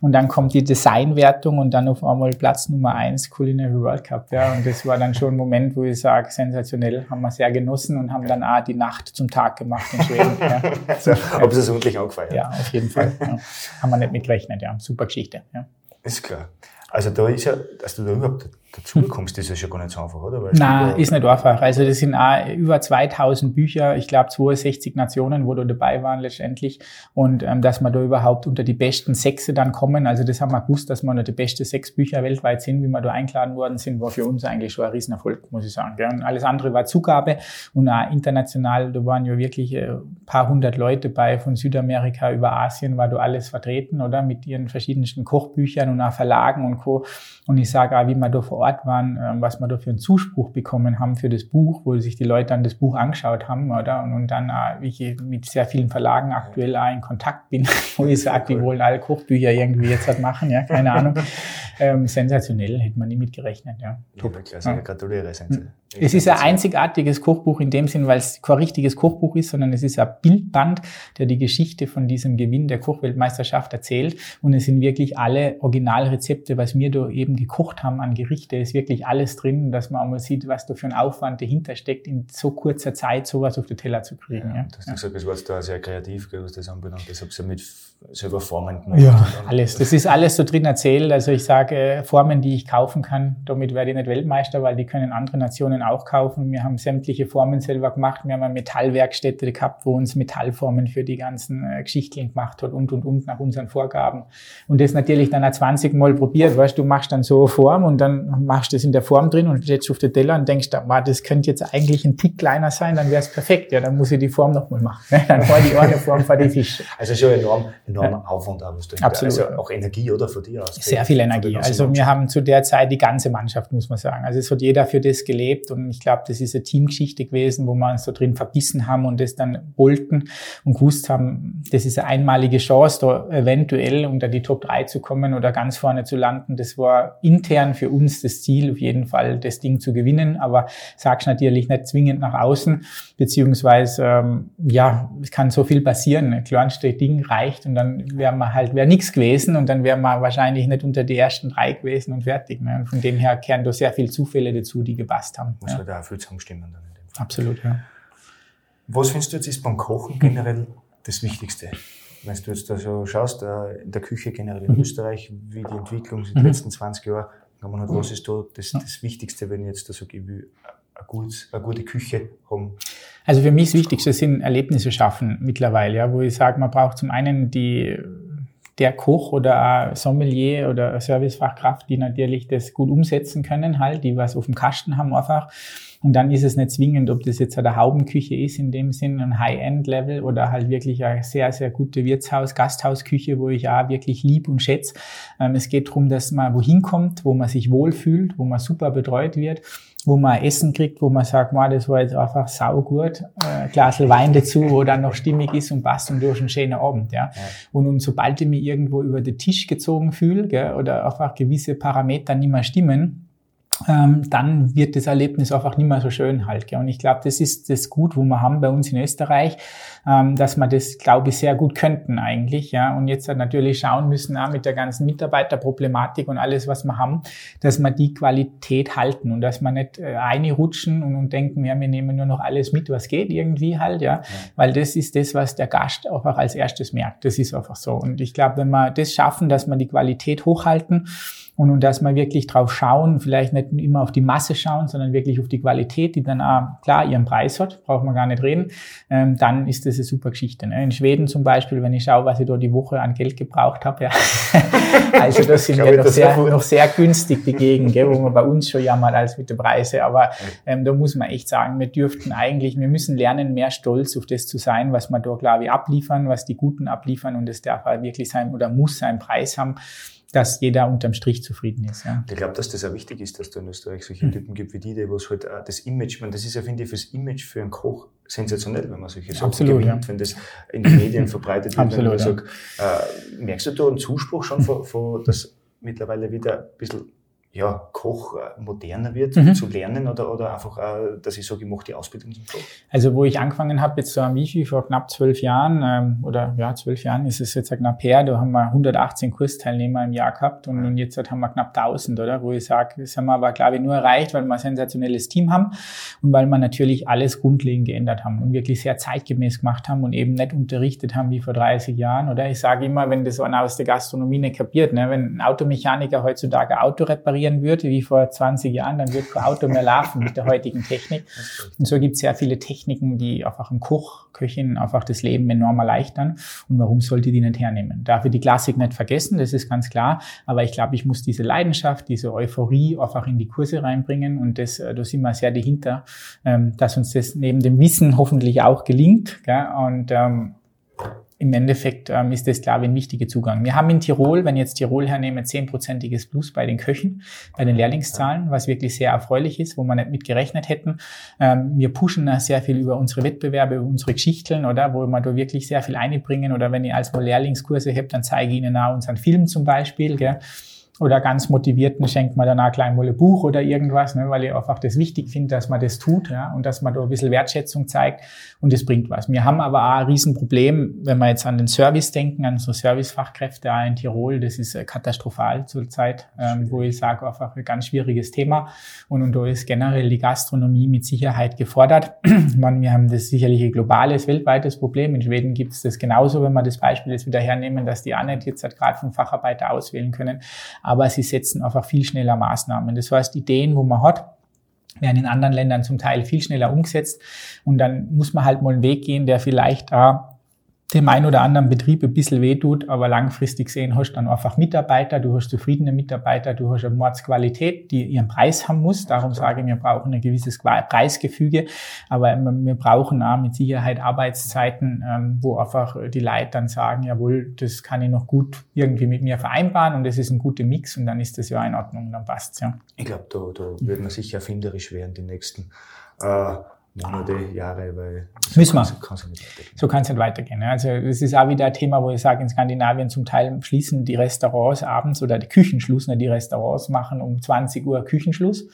[0.00, 4.30] Und dann kommt die Designwertung und dann auf einmal Platz Nummer eins Culinary World Cup.
[4.30, 7.50] Ja, und das war dann schon ein Moment, wo ich sage, sensationell, haben wir sehr
[7.50, 10.36] genossen und haben dann auch die Nacht zum Tag gemacht in Schweden.
[10.40, 12.32] Ja, Also, Haben sie es ordentlich angefeiert?
[12.34, 13.12] ja auf jeden Fall.
[13.20, 13.38] Ja.
[13.82, 14.76] Haben wir nicht mitgerechnet, ja.
[14.78, 15.42] Super Geschichte.
[15.54, 15.66] Ja.
[16.02, 16.50] Ist klar.
[16.90, 19.90] Also da ist ja, dass du da überhaupt dazu kommst, ist ja schon gar nicht
[19.90, 20.42] so einfach, oder?
[20.42, 21.60] Weil Nein, ist nicht einfach.
[21.60, 26.20] Also das sind auch über 2000 Bücher, ich glaube 62 Nationen, wo da dabei waren
[26.20, 26.78] letztendlich.
[27.14, 30.52] Und ähm, dass wir da überhaupt unter die besten Sechse dann kommen, also das haben
[30.52, 33.56] wir gewusst, dass wir unter die besten sechs Bücher weltweit sind, wie wir da eingeladen
[33.56, 35.96] worden sind, war für uns eigentlich schon ein Riesenerfolg, muss ich sagen.
[36.12, 37.38] Und alles andere war Zugabe
[37.72, 39.96] und auch international, da waren ja wirklich ein äh,
[40.26, 44.22] paar hundert Leute bei, von Südamerika über Asien war da alles vertreten, oder?
[44.22, 47.04] Mit ihren verschiedensten Kochbüchern und auch Verlagen und Co.
[47.46, 49.90] Und ich sage auch, wie wir da vor Ort waren, ähm, was wir da für
[49.90, 53.48] einen Zuspruch bekommen haben für das Buch, wo sich die Leute dann das Buch angeschaut
[53.48, 54.02] haben, oder?
[54.02, 58.06] Und, und dann, wie ich mit sehr vielen Verlagen aktuell auch in Kontakt bin, wo
[58.06, 61.14] ich sage, die wollen alle Kochbücher irgendwie jetzt halt machen, ja, keine Ahnung.
[61.78, 63.98] ähm, sensationell, hätte man nie mitgerechnet, ja.
[64.16, 64.36] Top.
[64.44, 64.80] Klasse, ja.
[64.80, 65.68] gratuliere, Sense.
[65.98, 69.72] Es ist ein einzigartiges Kochbuch in dem Sinn, weil es kein richtiges Kochbuch ist, sondern
[69.72, 70.82] es ist ein Bildband,
[71.18, 74.16] der die Geschichte von diesem Gewinn der Kochweltmeisterschaft erzählt.
[74.42, 78.74] Und es sind wirklich alle Originalrezepte, was wir da eben gekocht haben an Gerichte, ist
[78.74, 82.26] wirklich alles drin, dass man einmal sieht, was da für ein Aufwand dahinter steckt, in
[82.28, 84.48] so kurzer Zeit sowas auf den Teller zu kriegen.
[84.48, 84.62] Ja, ja.
[84.64, 84.92] Du hast ja.
[84.94, 87.08] gesagt, es war da sehr kreativ, was das anbelangt.
[87.08, 87.62] Das habt ihr mit
[88.12, 89.00] selber Formen gemacht.
[89.00, 89.76] Ja, alles.
[89.78, 91.10] Das ist alles so drin erzählt.
[91.10, 94.86] Also ich sage, Formen, die ich kaufen kann, damit werde ich nicht Weltmeister, weil die
[94.86, 96.52] können andere Nationen auch kaufen.
[96.52, 98.20] Wir haben sämtliche Formen selber gemacht.
[98.24, 102.72] Wir haben eine Metallwerkstätte gehabt, wo uns Metallformen für die ganzen äh, Geschichten gemacht hat
[102.72, 104.24] und, und, und nach unseren Vorgaben.
[104.68, 106.55] Und das natürlich dann auch 20 Mal probiert.
[106.56, 109.30] Weißt du, machst dann so eine Form und dann machst du das in der Form
[109.30, 112.38] drin und setzt auf den Teller und denkst, wow, das könnte jetzt eigentlich ein Tick
[112.38, 113.72] kleiner sein, dann wäre es perfekt.
[113.72, 115.20] Ja, dann muss ich die Form nochmal machen.
[115.28, 116.84] Dann war die eine Form für die Fische.
[116.98, 118.24] Also schon enorm, enorm ja.
[118.26, 119.38] Aufwand auch, was du Absolut.
[119.38, 120.74] Also auch Energie, oder, von dir aus?
[120.76, 121.56] Sehr viel Energie.
[121.56, 124.24] Also wir haben zu der Zeit die ganze Mannschaft, muss man sagen.
[124.24, 127.66] Also es hat jeder für das gelebt und ich glaube, das ist eine Teamgeschichte gewesen,
[127.66, 130.24] wo wir uns da drin verbissen haben und das dann wollten
[130.64, 135.00] und gewusst haben, das ist eine einmalige Chance, da eventuell unter die Top 3 zu
[135.00, 136.45] kommen oder ganz vorne zu landen.
[136.48, 140.66] Das war intern für uns das Ziel, auf jeden Fall das Ding zu gewinnen, aber
[140.96, 142.84] sag's natürlich nicht zwingend nach außen,
[143.16, 146.32] beziehungsweise ähm, ja, es kann so viel passieren.
[146.32, 149.96] Ein kleinste Ding reicht und dann wäre man halt, wäre nichts gewesen und dann wäre
[149.96, 152.60] man wahrscheinlich nicht unter die ersten drei gewesen und fertig.
[152.60, 152.76] Ne?
[152.80, 155.56] Und von dem her kehren da sehr viele Zufälle dazu, die gepasst haben.
[155.60, 155.78] Muss ja.
[155.78, 157.22] halt auch viel zusammenstimmen dann in dem Fall.
[157.22, 157.80] Absolut, ja.
[158.88, 160.66] Was findest du jetzt ist beim Kochen generell
[161.02, 161.70] das Wichtigste?
[162.26, 164.80] Wenn du jetzt da so schaust, äh, in der Küche generell in mhm.
[164.80, 166.48] Österreich, wie die Entwicklung in den mhm.
[166.48, 167.26] letzten 20 Jahren,
[167.60, 170.48] kann man halt, was ist da das, das Wichtigste, wenn ich jetzt da ich will
[170.94, 172.76] eine, gut, eine gute Küche haben?
[173.24, 176.98] Also für mich das Wichtigste sind Erlebnisse schaffen mittlerweile, ja, wo ich sage, man braucht
[176.98, 177.98] zum einen die
[178.78, 184.36] der Koch oder Sommelier oder Servicefachkraft, die natürlich das gut umsetzen können, halt, die was
[184.36, 185.50] auf dem Kasten haben einfach.
[186.06, 189.20] Und dann ist es nicht zwingend, ob das jetzt eine Haubenküche ist, in dem Sinn
[189.20, 194.22] ein High-End-Level oder halt wirklich eine sehr, sehr gute Wirtshaus-, Gasthausküche, wo ich auch wirklich
[194.22, 194.94] lieb und schätze.
[195.40, 198.92] Ähm, es geht darum, dass man wohin kommt, wo man sich wohlfühlt, wo man super
[198.92, 199.62] betreut wird
[200.04, 203.98] wo man Essen kriegt, wo man sagt, man, das war jetzt einfach saugut, äh, Glas
[203.98, 207.10] Wein dazu, wo dann noch stimmig ist und passt und durch einen schönen Abend.
[207.10, 207.32] Ja.
[207.34, 207.42] ja.
[207.72, 211.74] Und, und sobald ich mich irgendwo über den Tisch gezogen fühle gell, oder einfach gewisse
[211.74, 213.25] Parameter nicht mehr stimmen,
[213.88, 216.66] ähm, dann wird das Erlebnis einfach nicht mehr so schön halt.
[216.66, 216.78] Gell?
[216.78, 219.56] Und ich glaube, das ist das Gut, wo wir haben bei uns in Österreich,
[220.06, 222.72] ähm, dass wir das, glaube ich, sehr gut könnten eigentlich.
[222.72, 222.96] Ja?
[222.96, 226.96] Und jetzt halt natürlich schauen müssen, auch mit der ganzen Mitarbeiterproblematik und alles, was wir
[226.96, 227.22] haben,
[227.60, 230.16] dass wir die Qualität halten und dass wir nicht äh,
[230.50, 234.00] rutschen und, und denken, ja, wir nehmen nur noch alles mit, was geht irgendwie halt,
[234.00, 234.16] ja.
[234.16, 234.22] ja.
[234.54, 237.24] Weil das ist das, was der Gast einfach als erstes merkt.
[237.24, 237.94] Das ist einfach so.
[237.94, 241.08] Und ich glaube, wenn wir das schaffen, dass wir die Qualität hochhalten,
[241.56, 245.12] und, und dass wir wirklich drauf schauen, vielleicht nicht immer auf die Masse schauen, sondern
[245.12, 248.42] wirklich auf die Qualität, die dann auch klar ihren Preis hat, braucht man gar nicht
[248.42, 248.68] reden,
[249.08, 250.66] ähm, dann ist das eine super Geschichte.
[250.66, 250.82] Ne?
[250.82, 253.84] In Schweden zum Beispiel, wenn ich schaue, was ich da die Woche an Geld gebraucht
[253.84, 254.10] habe, ja.
[255.20, 258.42] also das sind ja noch sehr, noch sehr günstig, die Gegend, gell, wo man bei
[258.42, 260.00] uns schon jammert als mit den Preisen.
[260.00, 260.30] Aber
[260.66, 264.26] ähm, da muss man echt sagen, wir dürften eigentlich, wir müssen lernen, mehr stolz auf
[264.26, 267.62] das zu sein, was wir da, glaube ich, abliefern, was die Guten abliefern und das
[267.62, 269.76] darf auch wirklich sein oder muss seinen Preis haben
[270.32, 272.04] dass jeder unterm Strich zufrieden ist.
[272.04, 272.24] Ja.
[272.28, 274.32] Ich glaube, dass das auch wichtig ist, dass es in Österreich solche mhm.
[274.32, 276.82] Typen gibt wie die, die was halt auch das Image, man, das ist ja, finde
[276.82, 280.08] ich, fürs Image für einen Koch sensationell, wenn man solche Sachen Absolut, gewinnt, ja.
[280.08, 280.34] wenn das
[280.72, 281.86] in den Medien verbreitet wird.
[281.86, 282.24] Absolut, wenn man ja.
[282.24, 287.12] sagt, äh, merkst du da einen Zuspruch schon, von, von, dass mittlerweile wieder ein bisschen
[287.56, 289.54] ja, Koch äh, moderner wird, mhm.
[289.54, 292.60] zu lernen oder, oder einfach, äh, dass ich sage, ich mache die Ausbildung zum Koch?
[292.90, 296.54] Also wo ich angefangen habe, jetzt so am Wifi vor knapp zwölf Jahren ähm, oder
[296.58, 300.32] ja, zwölf Jahren ist es jetzt knapp her, da haben wir 118 Kursteilnehmer im Jahr
[300.32, 302.42] gehabt und, und jetzt haben wir knapp 1000, oder?
[302.42, 305.28] Wo ich sage, das haben wir aber, glaube ich, nur erreicht, weil wir ein sensationelles
[305.28, 305.70] Team haben
[306.20, 310.12] und weil wir natürlich alles grundlegend geändert haben und wirklich sehr zeitgemäß gemacht haben und
[310.12, 312.50] eben nicht unterrichtet haben wie vor 30 Jahren, oder?
[312.50, 315.08] Ich sage immer, wenn das einer aus der Gastronomie nicht kapiert, ne?
[315.08, 319.44] wenn ein Automechaniker heutzutage Auto repariert, installieren würde, wie vor 20 Jahren, dann wird kein
[319.44, 321.24] Auto mehr laufen mit der heutigen Technik.
[321.78, 325.48] Und so gibt es sehr viele Techniken, die einfach im Koch, Köchin einfach das Leben
[325.48, 326.36] enorm erleichtern.
[326.68, 328.04] Und warum sollte die nicht hernehmen?
[328.04, 330.20] Darf ich die Klassik nicht vergessen, das ist ganz klar.
[330.44, 334.38] Aber ich glaube, ich muss diese Leidenschaft, diese Euphorie einfach in die Kurse reinbringen.
[334.38, 336.04] Und das, äh, da sind wir sehr dahinter,
[336.44, 339.40] ähm, dass uns das neben dem Wissen hoffentlich auch gelingt.
[339.46, 340.54] Und ähm,
[341.38, 343.64] im Endeffekt ähm, ist das, glaube ich, ein wichtiger Zugang.
[343.64, 347.22] Wir haben in Tirol, wenn ich jetzt Tirol hernehme, zehnprozentiges Plus bei den Köchen,
[347.56, 350.98] bei den Lehrlingszahlen, was wirklich sehr erfreulich ist, wo wir nicht mit gerechnet hätten.
[351.38, 355.36] Ähm, wir pushen sehr viel über unsere Wettbewerbe, über unsere Geschichten, oder, wo wir da
[355.36, 356.52] wirklich sehr viel einbringen.
[356.52, 360.16] Oder wenn ich als Lehrlingskurse habe, dann zeige ich Ihnen auch unseren Film zum Beispiel,
[360.16, 360.38] gell
[360.98, 364.54] oder ganz motivierten schenkt man danach gleich mal ein Buch oder irgendwas, ne, weil ich
[364.54, 367.30] einfach das wichtig finde, dass man das tut ja, und dass man da ein bisschen
[367.30, 368.22] Wertschätzung zeigt
[368.60, 369.28] und das bringt was.
[369.28, 372.72] Wir haben aber auch ein Riesenproblem, wenn wir jetzt an den Service denken, an so
[372.72, 377.64] Servicefachkräfte auch in Tirol, das ist äh, katastrophal zurzeit, ähm, wo ich sage, einfach ein
[377.64, 378.68] ganz schwieriges Thema
[379.08, 382.12] und, und da ist generell die Gastronomie mit Sicherheit gefordert.
[382.56, 385.14] man, wir haben das sicherlich ein globales, weltweites Problem.
[385.14, 388.14] In Schweden gibt es das genauso, wenn wir das Beispiel jetzt wieder hernehmen, dass die
[388.14, 390.40] auch nicht jetzt halt gerade vom Facharbeiter auswählen können
[390.86, 392.94] aber sie setzen einfach viel schneller Maßnahmen.
[392.94, 394.36] Das heißt, Ideen, wo man hat,
[395.00, 397.20] werden in anderen Ländern zum Teil viel schneller umgesetzt
[397.64, 400.35] und dann muss man halt mal einen Weg gehen, der vielleicht da
[400.94, 404.56] dem einen oder anderen Betrieb ein bisschen wehtut, aber langfristig sehen hast du dann einfach
[404.56, 409.04] Mitarbeiter, du hast zufriedene Mitarbeiter, du hast eine Mordsqualität, die ihren Preis haben muss.
[409.04, 411.66] Darum sage ich, wir brauchen ein gewisses Preisgefüge,
[412.08, 417.52] aber wir brauchen auch mit Sicherheit Arbeitszeiten, ähm, wo einfach die Leute dann sagen, jawohl,
[417.56, 420.96] das kann ich noch gut irgendwie mit mir vereinbaren und das ist ein guter Mix
[420.96, 422.78] und dann ist das ja in Ordnung, dann passt's ja.
[422.94, 425.70] Ich glaube, da, da wird man sicher erfinderisch werden die nächsten
[426.22, 426.54] äh,
[427.02, 428.86] Monate, Jahre, weil so Müssen wir.
[429.00, 430.62] Kann's nicht so kann es nicht weitergehen.
[430.62, 434.04] Also das ist auch wieder ein Thema, wo ich sage, in Skandinavien zum Teil schließen
[434.04, 438.66] die Restaurants abends oder die Küchenschluss, nicht die Restaurants machen um 20 Uhr Küchenschluss.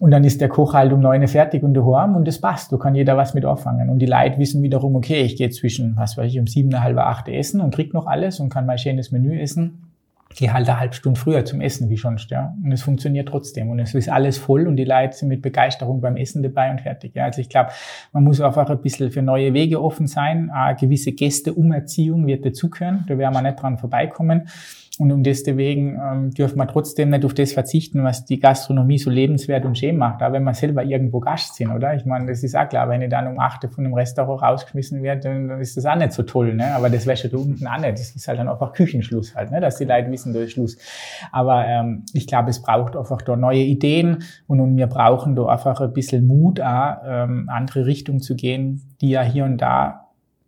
[0.00, 2.72] Und dann ist der Koch halt um neun Uhr fertig und daheim und das passt.
[2.72, 3.90] Da kann jeder was mit anfangen.
[3.90, 6.98] Und die Leute wissen wiederum, okay, ich gehe zwischen, was weiß ich, um sieben, halb
[6.98, 9.83] acht essen und krieg noch alles und kann mein schönes Menü essen
[10.34, 12.54] gehe halt eine halbe Stunde früher zum Essen wie sonst, ja.
[12.62, 13.70] Und es funktioniert trotzdem.
[13.70, 16.80] Und es ist alles voll und die Leute sind mit Begeisterung beim Essen dabei und
[16.80, 17.14] fertig.
[17.14, 17.24] Ja.
[17.24, 17.70] Also ich glaube,
[18.12, 20.50] man muss einfach ein bisschen für neue Wege offen sein.
[20.50, 23.04] Eine gewisse Gästeumerziehung wird dazugehören.
[23.08, 24.48] Da werden wir nicht dran vorbeikommen.
[24.98, 29.10] Und um deswegen ähm, dürfen wir trotzdem nicht auf das verzichten, was die Gastronomie so
[29.10, 31.94] lebenswert und schön macht, auch wenn wir selber irgendwo Gast sind, oder?
[31.94, 35.02] Ich meine, das ist auch klar, wenn ich dann um 8 von einem Restaurant rausgeschmissen
[35.02, 36.74] werde, dann ist das auch nicht so toll, ne?
[36.76, 37.98] Aber das wäre schon da unten auch nicht.
[37.98, 39.60] Das ist halt dann einfach Küchenschluss halt, ne?
[39.60, 40.78] Dass die Leute wissen, da ist Schluss.
[41.32, 45.46] Aber ähm, ich glaube, es braucht einfach da neue Ideen und, und wir brauchen da
[45.46, 50.03] einfach ein bisschen Mut, auch, ähm, andere Richtung zu gehen, die ja hier und da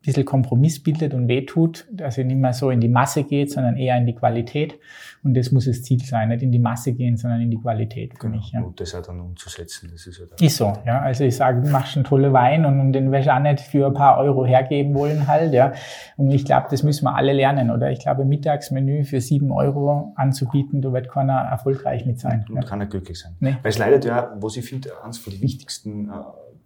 [0.07, 3.77] bisschen Kompromiss bildet und wehtut, dass er nicht mehr so in die Masse geht, sondern
[3.77, 4.79] eher in die Qualität.
[5.23, 8.13] Und das muss das Ziel sein, nicht in die Masse gehen, sondern in die Qualität
[8.13, 8.37] für genau.
[8.37, 8.53] mich.
[8.53, 8.63] Ja.
[8.63, 11.01] Und das auch dann umzusetzen, das ist ja Ist so, ja.
[11.01, 13.87] Also ich sage, du machst einen tollen Wein und, den wirst du auch nicht für
[13.87, 15.73] ein paar Euro hergeben wollen halt, ja.
[16.17, 17.91] Und ich glaube, das müssen wir alle lernen, oder?
[17.91, 22.47] Ich glaube, Mittagsmenü für sieben Euro anzubieten, da wird keiner erfolgreich mit sein.
[22.49, 22.63] Und, ja.
[22.63, 23.35] keiner glücklich sein.
[23.41, 23.57] Nee.
[23.63, 26.13] Weil es leider ja, was ich finde, eines von den wichtigsten äh,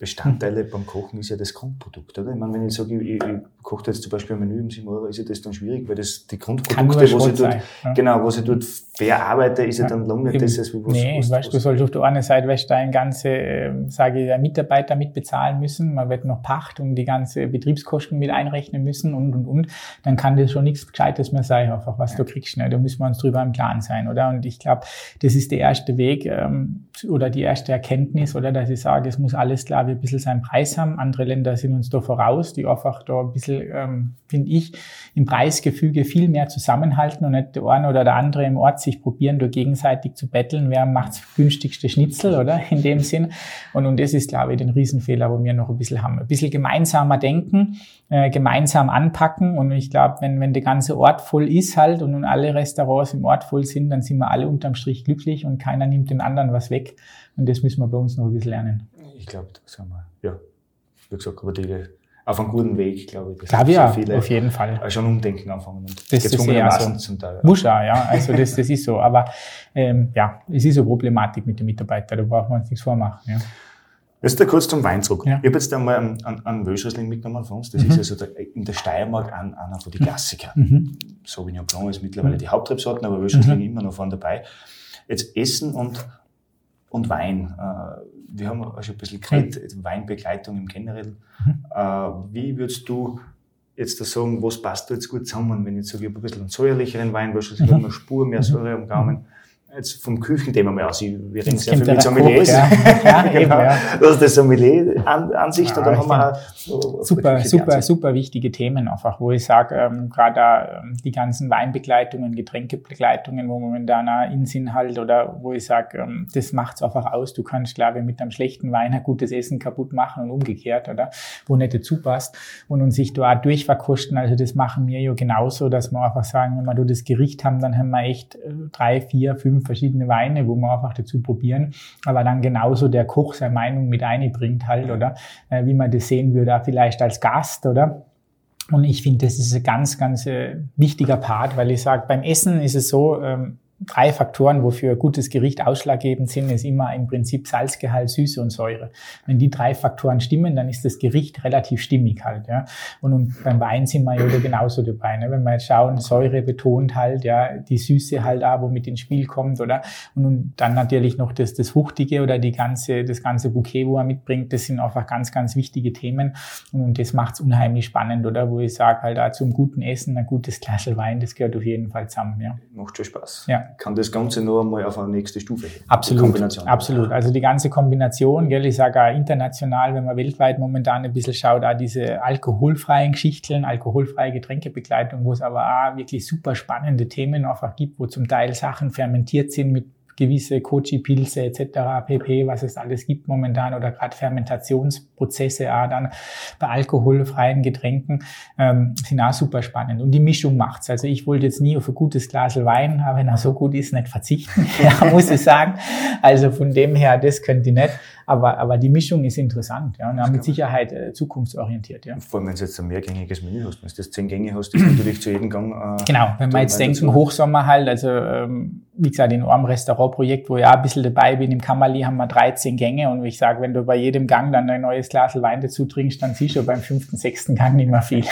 [0.00, 2.30] Bestandteile beim Kochen ist ja das Grundprodukt, oder?
[2.30, 4.70] Ich meine, wenn ich sage, ich, ich, ich koche jetzt zum Beispiel ein Menü um
[4.70, 7.92] 7 Euro, ist ja das dann schwierig, weil das die Grundprodukte, was ich dort, ja.
[7.92, 11.18] genau, was ich dort verarbeite, ist ja, ja dann lange nicht das, als was, Nee,
[11.18, 14.24] was, weißt, was, du sollst auf der einen Seite, weißt du, ein ganze, äh, sage
[14.24, 18.82] ich, Mitarbeiter mit bezahlen müssen, man wird noch Pacht und die ganze Betriebskosten mit einrechnen
[18.82, 19.66] müssen und, und, und,
[20.02, 22.16] dann kann das schon nichts Gescheites mehr sein, einfach, was ja.
[22.16, 22.70] du kriegst, ne?
[22.70, 24.30] da müssen wir uns drüber im Klaren sein, oder?
[24.30, 24.86] Und ich glaube,
[25.20, 29.18] das ist der erste Weg, ähm, oder die erste Erkenntnis, oder, dass ich sage, es
[29.18, 30.98] muss alles, glaube ich, ein bisschen seinen Preis haben.
[30.98, 34.72] Andere Länder sind uns da voraus, die einfach da ein bisschen, ähm, finde ich,
[35.14, 39.03] im Preisgefüge viel mehr zusammenhalten und nicht der eine oder der andere im Ort sich
[39.03, 42.61] probieren, da gegenseitig zu betteln, wer macht das günstigste Schnitzel, oder?
[42.70, 43.33] In dem Sinn.
[43.72, 46.18] Und, und das ist, glaube ich, den Riesenfehler, wo wir noch ein bisschen haben.
[46.18, 47.76] Ein bisschen gemeinsamer denken,
[48.09, 49.59] äh, gemeinsam anpacken.
[49.59, 53.14] Und ich glaube, wenn, wenn der ganze Ort voll ist halt und nun alle Restaurants
[53.14, 56.20] im Ort voll sind, dann sind wir alle unterm Strich glücklich und keiner nimmt den
[56.20, 56.96] anderen was weg.
[57.37, 58.88] Und das müssen wir bei uns noch ein bisschen lernen.
[59.20, 60.38] Ich glaube, das haben wir ja,
[61.11, 61.85] wie gesagt, aber die
[62.24, 63.48] auf einem guten Weg, glaube ich.
[63.48, 64.90] Glaube ja, viele auf jeden Fall.
[64.90, 66.96] Schon umdenken anfangen und das ist ja so.
[66.96, 67.40] zum Teil.
[67.42, 68.06] Muss auch, ja.
[68.09, 69.00] Also das, das ist so.
[69.00, 69.24] Aber
[69.74, 73.20] ähm, ja, es ist eine Problematik mit den Mitarbeitern, da brauchen wir uns nichts vormachen.
[73.26, 73.38] Ja.
[74.22, 75.26] Jetzt da kurz zum Wein zurück.
[75.26, 75.38] Ja.
[75.38, 77.70] Ich habe jetzt einmal einen, einen, einen Wölschriesling mitgenommen von uns.
[77.70, 77.90] Das mhm.
[77.90, 80.52] ist also der, in der Steiermark ein, einer von den Klassiker.
[80.54, 80.98] Mhm.
[81.24, 82.38] Sauvignon Blanc ist mittlerweile mhm.
[82.38, 83.64] die Hauptrebsorten, aber Wölschriesling mhm.
[83.64, 84.44] immer noch vorne dabei.
[85.09, 86.06] Jetzt Essen und,
[86.90, 87.54] und Wein.
[88.33, 89.85] Wir haben auch schon ein bisschen geredet, mhm.
[89.85, 91.16] Weinbegleitung im Generell.
[91.45, 91.64] Mhm.
[91.75, 93.21] Äh, wie würdest du
[93.77, 95.64] jetzt da sagen, was passt da jetzt gut zusammen?
[95.64, 97.77] Wenn ich jetzt sage, ich habe ein bisschen einen säuerlicheren Wein, wahrscheinlich mhm.
[97.77, 99.25] eine Spur mehr Säure am Gaumen.
[99.76, 101.00] Jetzt vom Küchenthema mal aus.
[101.00, 102.50] Wir reden sehr viel mit Sommeliers.
[103.04, 103.26] Ja.
[103.26, 103.61] Eben, genau.
[103.61, 103.78] ja.
[104.00, 107.85] Das ist das Sommelier-Ansicht und Ja, dann ich haben wir auch super, super, Ansicht.
[107.85, 113.59] super wichtige Themen einfach, wo ich sage, ähm, gerade ähm, die ganzen Weinbegleitungen, Getränkebegleitungen, wo
[113.59, 117.33] momentan in sind halt, oder wo ich sage, ähm, das macht's einfach aus.
[117.33, 120.88] Du kannst, glaube ich, mit einem schlechten Wein ein gutes Essen kaputt machen und umgekehrt,
[120.88, 121.11] oder?
[121.46, 122.37] Wo nicht dazu passt.
[122.68, 126.24] Und, und sich da auch durchverkosten, also das machen wir ja genauso, dass wir einfach
[126.24, 129.60] sagen, wenn wir da das Gericht haben, dann haben wir echt äh, drei, vier, fünf
[129.61, 131.73] verschiedene Weine, wo wir einfach dazu probieren.
[132.05, 135.14] Aber dann genauso der Koch seine Meinung mit einbringt halt, oder?
[135.49, 138.07] Äh, wie man das sehen würde, auch vielleicht als Gast, oder?
[138.70, 142.23] Und ich finde, das ist ein ganz, ganz äh, wichtiger Part, weil ich sage, beim
[142.23, 146.95] Essen ist es so, ähm, drei Faktoren, wofür ein gutes Gericht ausschlaggebend sind, ist immer
[146.95, 148.90] im Prinzip Salzgehalt, Süße und Säure.
[149.27, 152.66] Wenn die drei Faktoren stimmen, dann ist das Gericht relativ stimmig halt, ja.
[153.01, 155.31] Und, beim Wein sind wir ja genauso dabei, ne?
[155.31, 159.27] Wenn wir jetzt schauen, Säure betont halt, ja, die Süße halt auch, womit ins Spiel
[159.27, 159.83] kommt, oder?
[160.14, 164.05] Und, dann natürlich noch das, das Fruchtige oder die ganze, das ganze Bouquet, wo er
[164.05, 166.37] mitbringt, das sind einfach ganz, ganz wichtige Themen.
[166.73, 168.51] Und, und das macht's unheimlich spannend, oder?
[168.51, 171.64] Wo ich sage halt auch zum guten Essen, ein gutes Glas Wein, das gehört auf
[171.64, 172.59] jeden Fall zusammen, ja.
[172.73, 173.47] Macht schon Spaß.
[173.49, 173.69] Ja.
[173.78, 175.85] Kann das Ganze noch einmal auf eine nächste Stufe heben.
[175.88, 176.66] Absolut, Kombination.
[176.66, 177.12] absolut.
[177.12, 181.35] Also die ganze Kombination, gell, ich sage auch international, wenn man weltweit momentan ein bisschen
[181.35, 187.44] schaut, auch diese alkoholfreien Geschichten, alkoholfreie Getränkebegleitung, wo es aber auch wirklich super spannende Themen
[187.44, 189.87] einfach gibt, wo zum Teil Sachen fermentiert sind mit
[190.20, 196.11] gewisse Kochi-Pilze etc., pp., was es alles gibt momentan oder gerade Fermentationsprozesse auch dann
[196.59, 198.22] bei alkoholfreien Getränken
[198.59, 200.02] ähm, sind auch super spannend.
[200.02, 200.90] Und die Mischung macht's.
[200.90, 203.74] Also ich wollte jetzt nie auf ein gutes Glas Wein, aber wenn er so gut
[203.74, 205.74] ist, nicht verzichten, ja, muss ich sagen.
[206.20, 207.90] Also von dem her, das könnte ich nicht.
[208.31, 212.07] Aber, aber die Mischung ist interessant ja, und auch mit Sicherheit äh, zukunftsorientiert.
[212.07, 212.14] Ja.
[212.21, 214.73] Vor allem, wenn du jetzt ein mehrgängiges Menü hast, wenn du das zehn Gänge hast,
[214.73, 215.73] ist natürlich zu jedem Gang.
[215.73, 217.12] Äh, Genau, wenn der jetzt denken, dazu.
[217.12, 221.37] Hochsommer halt, also ähm, wie gesagt, in einem Restaurantprojekt, wo ich auch ein bisschen dabei
[221.37, 224.53] bin, im Kammerli haben wir 13 Gänge und ich sage, wenn du bei jedem Gang
[224.53, 227.90] dann ein neues Glas Wein dazu trinkst, dann siehst du beim fünften, sechsten Gang nicht
[227.90, 228.25] mehr viel.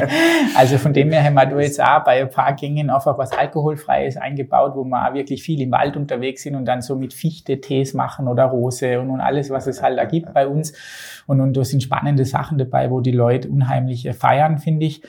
[0.56, 3.32] also von dem her haben wir da jetzt auch bei ein paar Gängen einfach was
[3.32, 7.12] Alkoholfreies eingebaut, wo wir auch wirklich viel im Wald unterwegs sind und dann so mit
[7.12, 10.72] Fichte Tees machen oder Rose und, und alles, was es halt da gibt bei uns.
[11.26, 15.02] Und, und da sind spannende Sachen dabei, wo die Leute unheimlich feiern, finde ich.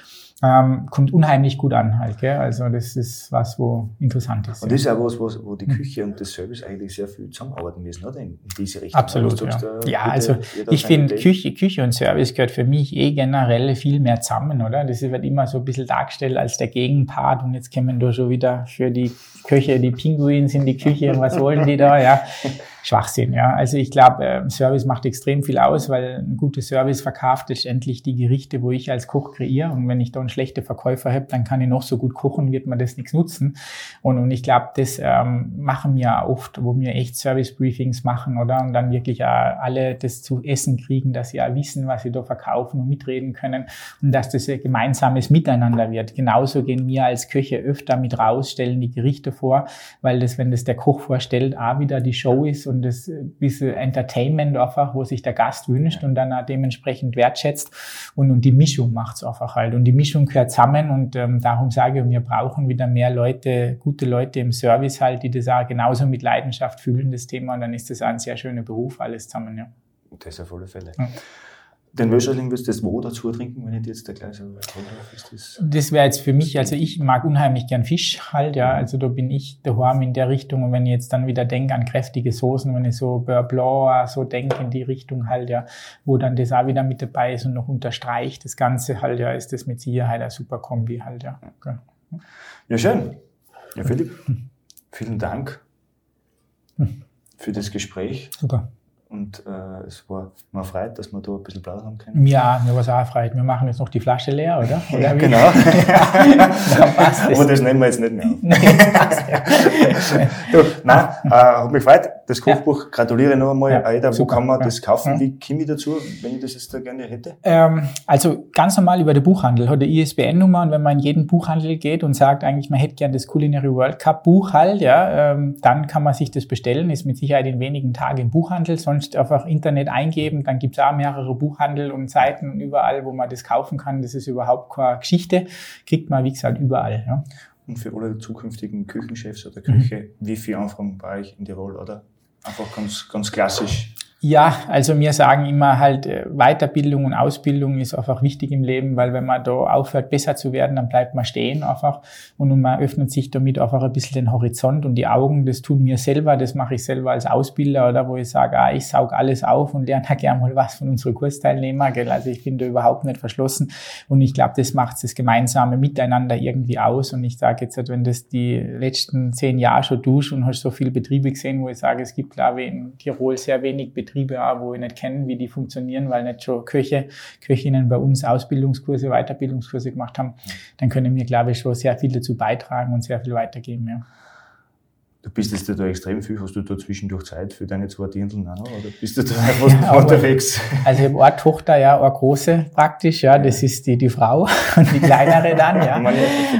[0.45, 2.35] Ähm, kommt unheimlich gut an halt, gell?
[2.35, 4.61] Also das ist was, wo interessant ist.
[4.61, 4.75] Und ja.
[4.75, 7.81] das ist auch was, was, wo die Küche und das Service eigentlich sehr viel zusammenarbeiten
[7.81, 8.19] müssen, oder?
[8.19, 8.99] In, diese Richtung.
[8.99, 9.59] Absolut, Du ja.
[9.85, 10.35] Ja, also
[10.69, 11.15] ich finde.
[11.15, 14.83] Küche, Küche und Service gehört für mich eh generell viel mehr zusammen, oder?
[14.83, 18.29] Das wird immer so ein bisschen dargestellt als der Gegenpart und jetzt kommen da schon
[18.29, 19.13] wieder für die
[19.45, 22.21] Köche, die Pinguins in die Küche und was wollen die da, ja?
[22.83, 23.53] Schwachsinn, ja.
[23.53, 28.03] Also ich glaube, äh, Service macht extrem viel aus, weil ein guter Service verkauft letztendlich
[28.03, 31.27] die Gerichte, wo ich als Koch kreiere und wenn ich da einen schlechten Verkäufer habe,
[31.29, 33.55] dann kann ich noch so gut kochen, wird mir das nichts nutzen.
[34.01, 38.61] Und, und ich glaube, das ähm, machen wir oft, wo wir echt Service-Briefings machen, oder?
[38.61, 42.11] Und dann wirklich auch alle das zu essen kriegen, dass sie auch wissen, was sie
[42.11, 43.65] da verkaufen und mitreden können
[44.01, 46.15] und dass das ein gemeinsames Miteinander wird.
[46.15, 49.65] Genauso gehen wir als Köche öfter mit raus, stellen die Gerichte vor,
[50.01, 53.33] weil das, wenn das der Koch vorstellt, auch wieder die Show ist und das ein
[53.39, 57.71] bisschen Entertainment einfach, wo sich der Gast wünscht und dann auch dementsprechend wertschätzt.
[58.15, 59.73] Und, und die Mischung macht's einfach halt.
[59.73, 63.75] Und die Mischung gehört zusammen und ähm, darum sage ich, wir brauchen wieder mehr Leute,
[63.79, 67.55] gute Leute im Service halt, die das auch genauso mit Leidenschaft fühlen, das Thema.
[67.55, 69.67] Und dann ist das auch ein sehr schöner Beruf, alles zusammen, ja.
[70.19, 70.91] Das auf alle Fälle.
[70.97, 71.07] Ja.
[71.95, 74.49] Den Welscherling würdest du das wo dazu trinken, wenn ich dir jetzt der gleiche?
[75.11, 78.97] Das Das wäre jetzt für mich, also ich mag unheimlich gern Fisch halt, ja, also
[78.97, 81.85] da bin ich daheim in der Richtung und wenn ich jetzt dann wieder denke an
[81.85, 85.67] kräftige Soßen, wenn ich so Beurre Blanc so denke in die Richtung halt, ja,
[86.03, 89.31] wo dann das auch wieder mit dabei ist und noch unterstreicht das Ganze halt, ja,
[89.31, 91.39] ist das mit Sicherheit ein super Kombi halt, ja.
[91.59, 91.75] Okay.
[92.69, 93.17] Ja, schön.
[93.75, 94.11] Ja, Philipp,
[94.91, 95.63] vielen Dank
[97.37, 98.31] für das Gespräch.
[98.39, 98.71] Super.
[99.13, 102.25] Und äh, es war mir freut, dass wir da ein bisschen plaudern haben können.
[102.25, 103.35] Ja, mir was auch freut.
[103.35, 104.81] Wir machen jetzt noch die Flasche leer, oder?
[104.91, 105.37] oder Ja, genau.
[106.79, 107.45] Dann passt Aber es.
[107.45, 109.29] das nehmen wir jetzt nicht mehr auf.
[109.29, 109.43] Ja.
[110.51, 112.09] Du, nein, äh, hat mich gefreut.
[112.25, 113.71] Das Kochbuch, gratuliere noch einmal.
[113.71, 114.65] Ja, Alter, wo super, kann man ja.
[114.65, 115.13] das kaufen?
[115.13, 115.19] Ja.
[115.19, 117.35] Wie komme ich dazu, wenn ich das jetzt da gerne hätte?
[117.43, 121.27] Ähm, also ganz normal über den Buchhandel, hat eine ISBN-Nummer und wenn man in jeden
[121.27, 125.33] Buchhandel geht und sagt eigentlich, man hätte gern das Culinary World Cup Buch halt, ja,
[125.33, 128.79] ähm, dann kann man sich das bestellen, ist mit Sicherheit in wenigen Tagen im Buchhandel,
[128.79, 133.43] sonst einfach Internet eingeben, dann gibt's auch mehrere Buchhandel und Seiten überall, wo man das
[133.43, 135.45] kaufen kann, das ist überhaupt keine Geschichte,
[135.85, 137.03] kriegt man wie gesagt überall.
[137.07, 137.23] Ja.
[137.67, 139.73] Und für alle zukünftigen Küchenchefs oder Mhm.
[139.79, 142.03] Küche, wie viel Anfragen bei euch in Tirol, oder?
[142.43, 143.95] Einfach ganz, ganz klassisch.
[144.25, 148.95] Ja, also wir sagen immer halt, äh, Weiterbildung und Ausbildung ist einfach wichtig im Leben,
[148.95, 152.01] weil wenn man da aufhört, besser zu werden, dann bleibt man stehen einfach
[152.37, 155.45] und man öffnet sich damit einfach ein bisschen den Horizont und die Augen.
[155.45, 158.71] Das tun mir selber, das mache ich selber als Ausbilder oder wo ich sage, ah,
[158.71, 161.91] ich saug alles auf und lerne gerne mal was von unseren Kursteilnehmern.
[161.91, 162.07] Gell?
[162.07, 163.71] Also ich bin da überhaupt nicht verschlossen
[164.07, 168.05] und ich glaube, das macht das gemeinsame Miteinander irgendwie aus und ich sage jetzt, wenn
[168.05, 171.79] das die letzten zehn Jahre schon tust und hast so viele Betriebe gesehen, wo ich
[171.79, 174.95] sage, es gibt, glaube ich, in Tirol sehr wenig Betriebe, Betriebe auch, wo ich nicht
[174.95, 177.07] kenne, wie die funktionieren, weil nicht schon Köche,
[177.41, 180.35] Köchinnen bei uns Ausbildungskurse, Weiterbildungskurse gemacht haben,
[180.77, 183.87] dann können wir, glaube ich, schon sehr viel dazu beitragen und sehr viel weitergeben.
[183.87, 184.05] Ja.
[185.23, 188.39] Du bist jetzt da extrem viel, hast du da zwischendurch Zeit für deine zwei Dirndl
[188.39, 189.33] noch, oder bist du da
[189.81, 190.59] ja, unterwegs?
[190.83, 194.41] Also ich habe eine Tochter, ja, eine große praktisch, ja, das ist die, die Frau
[194.75, 196.01] und die kleinere dann, ja.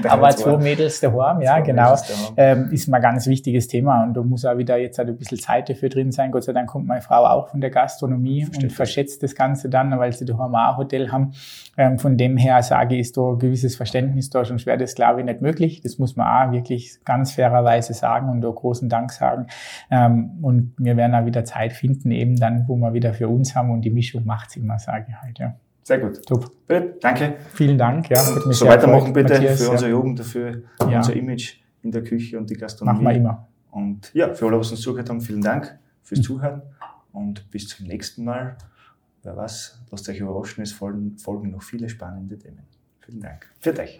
[0.09, 1.97] Aber zwei Mädels daheim, ja, genau,
[2.38, 5.18] ähm, ist mal ein ganz wichtiges Thema und da muss auch wieder jetzt halt ein
[5.18, 6.32] bisschen Zeit dafür drin sein.
[6.32, 8.64] Gott sei Dank kommt meine Frau auch von der Gastronomie Stimmt.
[8.64, 11.34] und verschätzt das Ganze dann, weil sie daheim auch ein Hotel haben.
[11.76, 14.95] Ähm, von dem her sage ich, ist da ein gewisses Verständnis da schon schwer, das
[14.95, 15.82] glaube ich nicht möglich.
[15.82, 19.47] Das muss man auch wirklich ganz fairerweise sagen und da großen Dank sagen.
[19.89, 23.56] Ähm, und wir werden auch wieder Zeit finden, eben dann, wo wir wieder für uns
[23.56, 25.39] haben und die Mischung macht's immer, sage ich halt.
[25.39, 25.56] Ja.
[25.84, 26.26] Sehr gut.
[26.26, 26.49] Top.
[26.66, 27.36] Bitte, danke.
[27.54, 28.10] Vielen Dank.
[28.10, 30.97] Ja, so weitermachen bitte Matthias, für unsere Jugend, für ja.
[30.97, 33.04] unser Image in der Küche und die Gastronomie.
[33.04, 33.47] Machen wir immer.
[33.72, 36.22] Und ja, für alle, was uns zugehört haben, vielen Dank fürs.
[36.22, 36.62] Zuhören
[37.12, 38.56] und bis zum nächsten Mal.
[39.24, 42.64] Wer weiß, lasst euch überraschen, es folgen, folgen noch viele spannende Themen.
[42.99, 43.49] Vielen Dank.
[43.60, 43.99] Für euch.